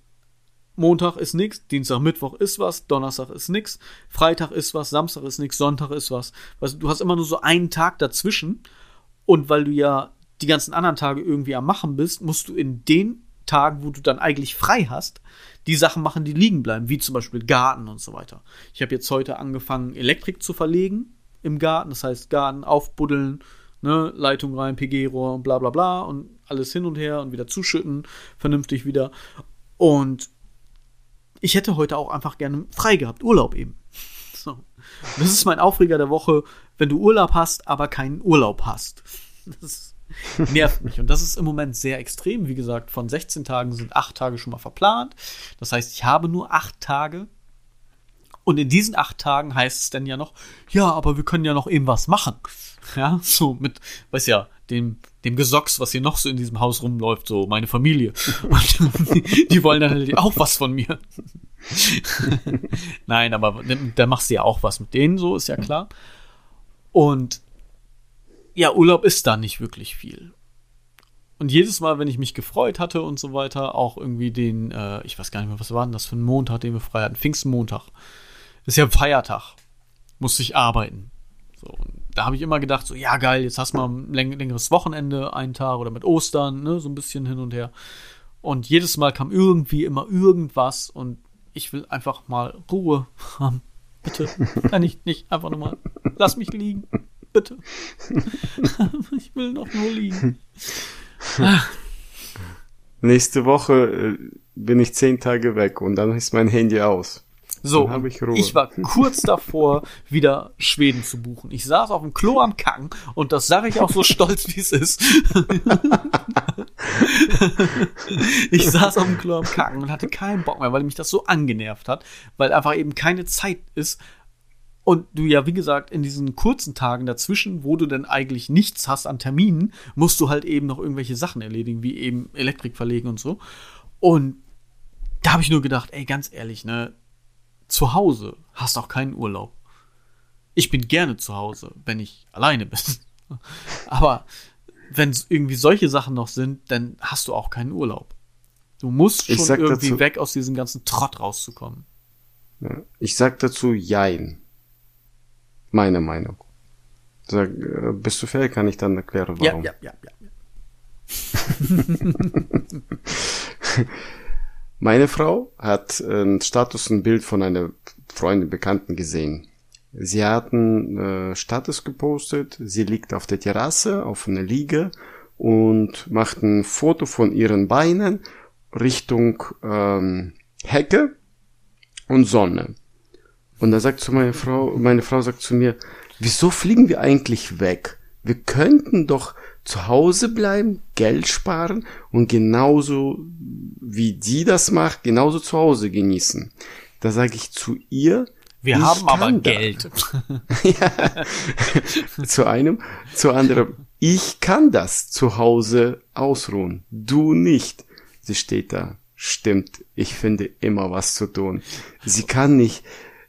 [0.77, 5.39] Montag ist nix, Dienstag, Mittwoch ist was, Donnerstag ist nix, Freitag ist was, Samstag ist
[5.39, 6.33] nix, Sonntag ist was.
[6.61, 8.63] Du, du hast immer nur so einen Tag dazwischen
[9.27, 10.13] und weil du ja
[10.43, 14.01] die ganzen anderen Tage irgendwie am Machen bist, musst du in den Tagen, wo du
[14.01, 15.21] dann eigentlich frei hast,
[15.67, 18.43] die Sachen machen, die liegen bleiben, wie zum Beispiel Garten und so weiter.
[18.73, 23.45] Ich habe jetzt heute angefangen, Elektrik zu verlegen im Garten, das heißt Garten aufbuddeln,
[23.83, 27.47] ne, Leitung rein, PG-Rohr und bla bla bla und alles hin und her und wieder
[27.47, 28.05] zuschütten,
[28.39, 29.11] vernünftig wieder.
[29.77, 30.31] Und
[31.45, 33.77] ich hätte heute auch einfach gerne frei gehabt, Urlaub eben.
[34.35, 34.59] So.
[35.19, 36.43] Das ist mein Aufreger der Woche,
[36.79, 39.03] wenn du Urlaub hast, aber keinen Urlaub hast.
[39.61, 39.95] Das
[40.53, 40.99] nervt mich.
[40.99, 42.49] Und das ist im Moment sehr extrem.
[42.49, 45.15] Wie gesagt, von 16 Tagen sind 8 Tage schon mal verplant.
[45.61, 47.27] Das heißt, ich habe nur 8 Tage.
[48.45, 50.33] Und in diesen 8 Tagen heißt es dann ja noch,
[50.71, 52.37] ja, aber wir können ja noch eben was machen.
[52.97, 53.81] Ja, so mit,
[54.11, 57.67] weiß ja, dem, dem Gesocks, was hier noch so in diesem Haus rumläuft, so meine
[57.67, 58.13] Familie.
[58.43, 60.99] Und die, die wollen dann natürlich auch was von mir.
[63.07, 63.63] Nein, aber
[63.95, 65.89] da machst du ja auch was mit denen, so ist ja klar.
[66.93, 67.41] Und
[68.55, 70.33] ja, Urlaub ist da nicht wirklich viel.
[71.39, 75.03] Und jedes Mal, wenn ich mich gefreut hatte und so weiter, auch irgendwie den, äh,
[75.05, 77.03] ich weiß gar nicht mehr, was war denn das für ein Montag, den wir frei
[77.03, 77.83] hatten, Pfingstmontag.
[78.67, 79.55] ist ja Feiertag.
[80.21, 81.11] Musste ich arbeiten.
[81.61, 84.13] So, und da habe ich immer gedacht, so, ja, geil, jetzt hast du mal ein
[84.13, 87.71] längeres Wochenende, einen Tag oder mit Ostern, ne, so ein bisschen hin und her.
[88.41, 91.19] Und jedes Mal kam irgendwie immer irgendwas und
[91.55, 93.07] ich will einfach mal Ruhe
[93.39, 93.63] haben.
[94.03, 94.29] Bitte,
[94.69, 95.79] kann ich nicht einfach nochmal,
[96.17, 96.85] lass mich liegen,
[97.33, 97.57] bitte.
[99.17, 100.39] ich will noch nur liegen.
[103.01, 104.19] Nächste Woche äh,
[104.55, 107.25] bin ich zehn Tage weg und dann ist mein Handy aus.
[107.67, 111.51] So, ich, ich, war kurz davor, wieder Schweden zu buchen.
[111.51, 114.61] Ich saß auf dem Klo am Kacken und das sage ich auch so stolz, wie
[114.61, 115.03] es ist.
[118.51, 121.09] ich saß auf dem Klo am Kacken und hatte keinen Bock mehr, weil mich das
[121.09, 122.05] so angenervt hat,
[122.37, 123.99] weil einfach eben keine Zeit ist.
[124.85, 128.89] Und du ja, wie gesagt, in diesen kurzen Tagen dazwischen, wo du denn eigentlich nichts
[128.89, 133.09] hast an Terminen, musst du halt eben noch irgendwelche Sachen erledigen, wie eben Elektrik verlegen
[133.09, 133.39] und so.
[134.01, 134.37] Und
[135.23, 136.93] da habe ich nur gedacht, ey, ganz ehrlich, ne,
[137.69, 139.53] zu Hause hast auch keinen Urlaub.
[140.55, 142.79] Ich bin gerne zu Hause, wenn ich alleine bin.
[143.87, 144.25] Aber
[144.91, 148.15] wenn irgendwie solche Sachen noch sind, dann hast du auch keinen Urlaub.
[148.81, 151.85] Du musst schon irgendwie dazu, weg aus diesem ganzen Trott rauszukommen.
[152.99, 154.41] Ich sag dazu Jein.
[155.71, 156.37] Meine Meinung.
[157.23, 159.65] Sag, äh, bist du fair, kann ich dann erklären, warum.
[159.65, 160.11] Ja, ja, ja,
[163.77, 163.85] ja.
[164.85, 167.71] Meine Frau hat ein Status, ein Bild von einer
[168.13, 169.49] Freundin, Bekannten gesehen.
[169.95, 174.91] Sie hatten äh, Status gepostet, sie liegt auf der Terrasse, auf einer Liege
[175.39, 178.21] und macht ein Foto von ihren Beinen
[178.79, 181.17] Richtung ähm, Hecke
[182.07, 182.75] und Sonne.
[183.61, 185.77] Und da sagt zu meine Frau, meine Frau sagt zu mir,
[186.19, 187.99] wieso fliegen wir eigentlich weg?
[188.23, 189.35] Wir könnten doch
[189.65, 193.19] zu Hause bleiben, Geld sparen und genauso
[193.81, 196.53] wie die das macht, genauso zu Hause genießen.
[197.01, 198.27] Da sage ich zu ihr,
[198.63, 199.39] wir haben aber da.
[199.39, 199.91] Geld.
[200.63, 201.25] ja.
[202.25, 202.81] zu einem,
[203.15, 203.75] zu anderem.
[203.99, 206.85] Ich kann das zu Hause ausruhen.
[206.91, 207.85] Du nicht.
[208.21, 208.97] Sie steht da.
[209.15, 209.85] Stimmt.
[209.95, 211.63] Ich finde immer was zu tun.
[212.05, 212.85] Sie kann nicht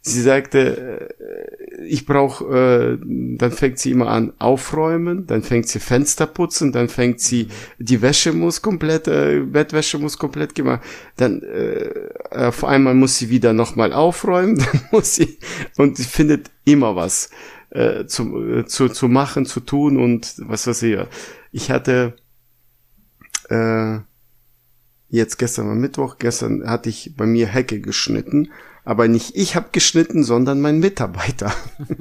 [0.05, 3.05] sie sagte, äh, ich brauche, äh,
[3.37, 7.47] dann fängt sie immer an aufräumen, dann fängt sie Fenster putzen, dann fängt sie,
[7.79, 10.81] die Wäsche muss komplett, äh, Bettwäsche muss komplett gemacht,
[11.17, 11.89] dann äh,
[12.31, 15.37] auf einmal muss sie wieder nochmal aufräumen, dann muss sie,
[15.77, 17.29] und sie findet immer was
[17.69, 20.99] äh, zu, äh, zu, zu machen, zu tun und was weiß ich.
[21.51, 22.15] Ich hatte
[23.49, 23.99] äh,
[25.09, 28.49] jetzt gestern war Mittwoch, gestern hatte ich bei mir Hecke geschnitten
[28.85, 31.53] aber nicht ich habe geschnitten, sondern mein Mitarbeiter.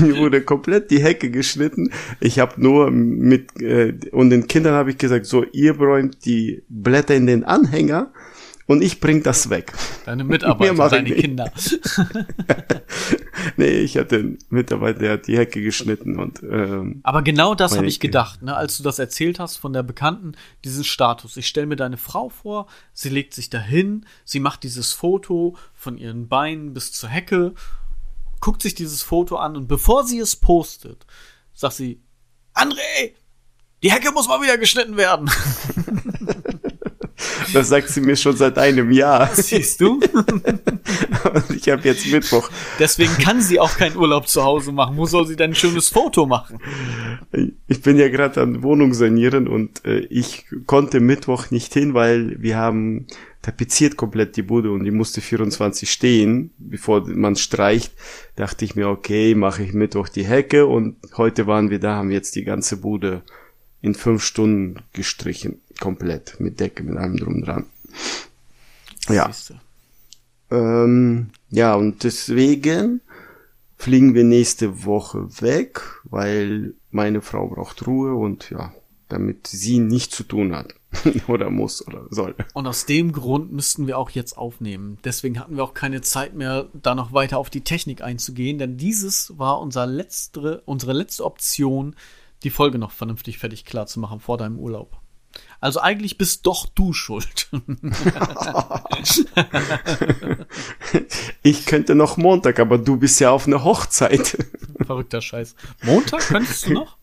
[0.00, 1.90] Mir wurde komplett die Hecke geschnitten.
[2.20, 6.62] Ich habe nur mit äh, und den Kindern habe ich gesagt, so ihr räumt die
[6.68, 8.12] Blätter in den Anhänger
[8.68, 9.72] und ich bring das weg.
[10.04, 11.50] Deine Mitarbeiter, deine Kinder.
[13.56, 17.76] nee, ich hatte einen Mitarbeiter, der hat die Hecke geschnitten und ähm, Aber genau das
[17.76, 20.32] habe ich gedacht, ne, als du das erzählt hast von der Bekannten,
[20.64, 21.38] diesen Status.
[21.38, 25.96] Ich stelle mir deine Frau vor, sie legt sich dahin, sie macht dieses Foto von
[25.96, 27.54] ihren Beinen bis zur Hecke,
[28.40, 31.06] guckt sich dieses Foto an und bevor sie es postet,
[31.54, 32.02] sagt sie,
[32.54, 33.14] André,
[33.82, 35.30] die Hecke muss mal wieder geschnitten werden.
[37.52, 39.30] Das sagt sie mir schon seit einem Jahr.
[39.34, 40.00] Siehst du?
[40.00, 42.50] Und ich habe jetzt Mittwoch.
[42.78, 44.96] Deswegen kann sie auch keinen Urlaub zu Hause machen.
[44.96, 46.58] Wo soll sie denn ein schönes Foto machen?
[47.66, 52.40] Ich bin ja gerade an Wohnung sanieren und äh, ich konnte Mittwoch nicht hin, weil
[52.40, 53.06] wir haben
[53.42, 57.92] tapeziert komplett die Bude und die musste 24 stehen, bevor man streicht.
[58.36, 62.10] Dachte ich mir, okay, mache ich Mittwoch die Hecke und heute waren wir da, haben
[62.10, 63.22] jetzt die ganze Bude
[63.80, 65.60] in fünf Stunden gestrichen.
[65.80, 66.40] Komplett.
[66.40, 67.66] Mit Decke, mit allem drum dran.
[69.08, 69.30] Ja.
[70.50, 73.00] Ähm, ja, und deswegen
[73.76, 78.72] fliegen wir nächste Woche weg, weil meine Frau braucht Ruhe und ja,
[79.08, 80.74] damit sie nichts zu tun hat.
[81.28, 82.34] oder muss oder soll.
[82.54, 84.98] Und aus dem Grund müssten wir auch jetzt aufnehmen.
[85.04, 88.78] Deswegen hatten wir auch keine Zeit mehr, da noch weiter auf die Technik einzugehen, denn
[88.78, 91.94] dieses war unser letzte, unsere letzte Option,
[92.42, 94.98] die Folge noch vernünftig fertig klar zu machen vor deinem Urlaub.
[95.60, 97.48] Also eigentlich bist doch du schuld.
[101.42, 104.38] ich könnte noch Montag, aber du bist ja auf einer Hochzeit.
[104.86, 105.56] Verrückter Scheiß.
[105.82, 106.96] Montag könntest du noch?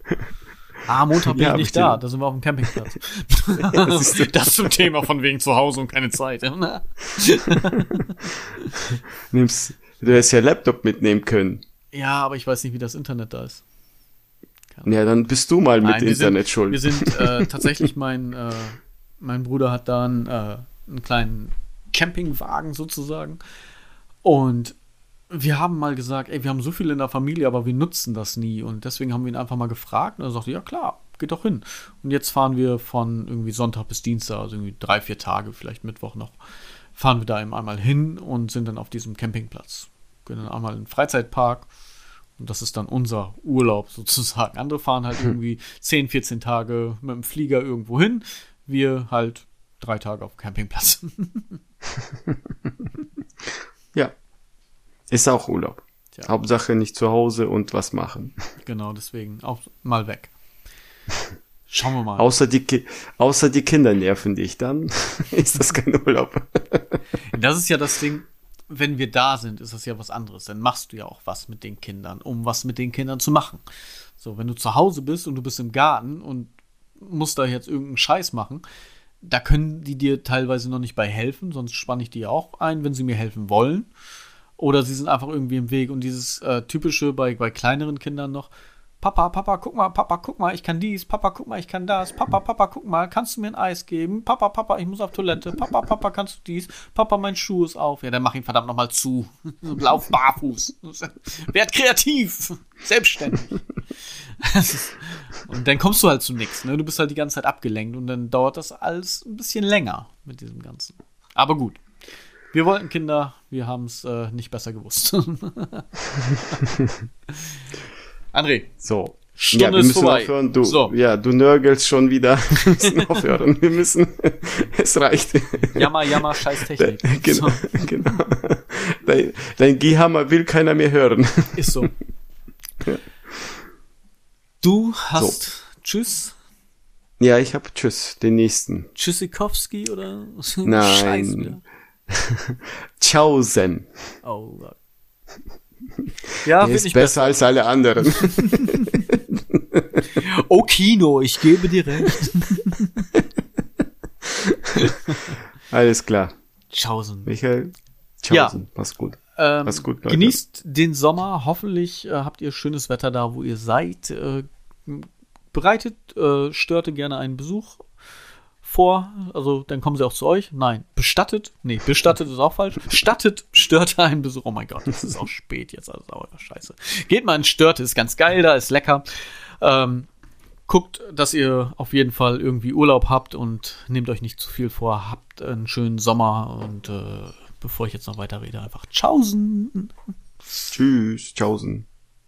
[0.87, 2.97] Ah, Montag bin ja, ich nicht da, da sind wir auf dem Campingplatz.
[3.73, 6.43] das, das zum Thema von wegen zu Hause und keine Zeit.
[9.31, 11.61] Nimmst, du hättest ja Laptop mitnehmen können.
[11.91, 13.63] Ja, aber ich weiß nicht, wie das Internet da ist.
[14.85, 16.71] Ja, dann bist du mal Nein, mit Internet sind, schuld.
[16.71, 18.51] Wir sind äh, tatsächlich, mein, äh,
[19.19, 20.57] mein Bruder hat da einen, äh,
[20.87, 21.51] einen kleinen
[21.93, 23.39] Campingwagen sozusagen.
[24.21, 24.75] Und
[25.29, 28.13] wir haben mal gesagt, ey, wir haben so viel in der Familie, aber wir nutzen
[28.13, 28.61] das nie.
[28.61, 30.19] Und deswegen haben wir ihn einfach mal gefragt.
[30.19, 31.63] Und er sagte, ja klar, geht doch hin.
[32.03, 35.83] Und jetzt fahren wir von irgendwie Sonntag bis Dienstag, also irgendwie drei, vier Tage, vielleicht
[35.83, 36.31] Mittwoch noch,
[36.93, 39.87] fahren wir da eben einmal hin und sind dann auf diesem Campingplatz.
[40.25, 41.67] Gehen dann einmal in den Freizeitpark.
[42.37, 44.57] Und das ist dann unser Urlaub sozusagen.
[44.57, 48.23] Andere fahren halt irgendwie 10, 14 Tage mit dem Flieger irgendwo hin.
[48.65, 49.47] Wir halt
[49.79, 51.05] drei Tage auf dem Campingplatz.
[53.95, 54.11] ja.
[55.09, 55.83] Ist auch Urlaub.
[56.11, 56.27] Tja.
[56.29, 58.33] Hauptsache nicht zu Hause und was machen.
[58.65, 60.29] Genau, deswegen auch mal weg.
[61.67, 62.17] Schauen wir mal.
[62.17, 62.83] Außer die, Ki
[63.19, 64.91] außer die Kinder nerven dich, dann
[65.29, 66.41] ist das kein Urlaub.
[67.37, 68.23] Das ist ja das Ding,
[68.67, 70.45] wenn wir da sind, ist das ja was anderes.
[70.45, 73.31] Dann machst du ja auch was mit den Kindern, um was mit den Kindern zu
[73.31, 73.59] machen.
[74.17, 76.49] So, wenn du zu Hause bist und du bist im Garten und
[76.99, 78.61] musst da jetzt irgendeinen Scheiß machen,
[79.21, 82.83] da können die dir teilweise noch nicht bei helfen, sonst spanne ich die auch ein,
[82.83, 83.85] wenn sie mir helfen wollen.
[84.57, 85.91] Oder sie sind einfach irgendwie im Weg.
[85.91, 88.49] Und dieses äh, typische bei, bei kleineren Kindern noch,
[89.05, 91.85] Papa, Papa, guck mal, Papa, guck mal, ich kann dies, Papa, guck mal, ich kann
[91.85, 94.25] das, Papa, Papa, guck mal, kannst du mir ein Eis geben?
[94.25, 96.67] Papa, Papa, ich muss auf Toilette, Papa, Papa, kannst du dies?
[96.95, 98.01] Papa, mein Schuh ist auf.
[98.01, 99.29] Ja, dann mach ihn verdammt nochmal zu.
[99.61, 100.79] Lauf barfuß.
[101.53, 102.53] Werd kreativ.
[102.83, 103.61] Selbstständig.
[105.49, 106.75] und dann kommst du halt zu nichts, ne?
[106.75, 110.09] Du bist halt die ganze Zeit abgelenkt und dann dauert das alles ein bisschen länger
[110.23, 110.95] mit diesem Ganzen.
[111.35, 111.75] Aber gut.
[112.53, 115.13] Wir wollten Kinder, wir haben es äh, nicht besser gewusst.
[118.35, 118.63] André.
[118.77, 119.17] So.
[119.37, 120.21] Stunde ja, wir ist müssen vorbei.
[120.21, 120.53] aufhören.
[120.53, 120.93] Du, So.
[120.93, 122.37] Ja, du nörgelst schon wieder.
[122.63, 123.61] Wir müssen aufhören.
[123.61, 124.07] Wir müssen.
[124.77, 125.31] Es reicht.
[125.73, 127.01] Jammer, jammer, scheiß Technik.
[127.23, 127.49] genau.
[127.49, 128.11] So, genau.
[129.05, 131.27] Dein, dein Gehammer will keiner mehr hören.
[131.57, 131.85] ist so.
[134.61, 136.33] Du hast Tschüss,
[137.19, 138.85] Ja, ich hab Tschüss, den nächsten.
[138.95, 140.25] Tschüssikowski oder?
[140.57, 140.97] Nein.
[140.99, 141.37] Scheiße.
[141.37, 141.61] wieder.
[143.01, 143.85] Tschaußen.
[144.23, 144.77] Oh Gott.
[146.45, 147.23] Ja, Der ist besser besser.
[147.23, 148.05] als alle anderen.
[150.49, 152.31] Oh Kino, ich gebe dir recht.
[155.71, 156.33] Alles klar.
[156.69, 157.23] Tschaußen.
[157.25, 157.71] Michael,
[158.29, 158.45] Ja.
[158.47, 158.67] Tschaußen.
[158.75, 159.17] Mach's gut.
[159.37, 160.09] Ähm, Mach's gut, Leute.
[160.15, 161.43] genießt den Sommer.
[161.45, 164.09] Hoffentlich äh, habt ihr schönes Wetter da, wo ihr seid.
[164.11, 164.43] Äh,
[165.51, 167.77] bereitet äh, Störte gerne einen Besuch
[168.75, 169.09] vor.
[169.33, 170.51] Also dann kommen sie auch zu euch.
[170.51, 171.53] Nein, bestattet.
[171.63, 172.77] Nee, bestattet ist auch falsch.
[172.89, 174.41] Stattet Störte einen Besuch.
[174.43, 175.89] Oh mein Gott, es ist auch spät jetzt.
[175.89, 176.75] Also oh, scheiße.
[177.07, 179.05] Geht mal in Störte, ist ganz geil da, ist lecker.
[179.61, 180.07] Ähm,
[180.67, 184.69] guckt, dass ihr auf jeden Fall irgendwie Urlaub habt und nehmt euch nicht zu viel
[184.69, 185.09] vor.
[185.09, 189.89] Habt einen schönen Sommer und äh, bevor ich jetzt noch weiter rede, einfach Tschaußen.
[190.39, 191.33] Tschüss.
[191.33, 191.87] Tschaußen.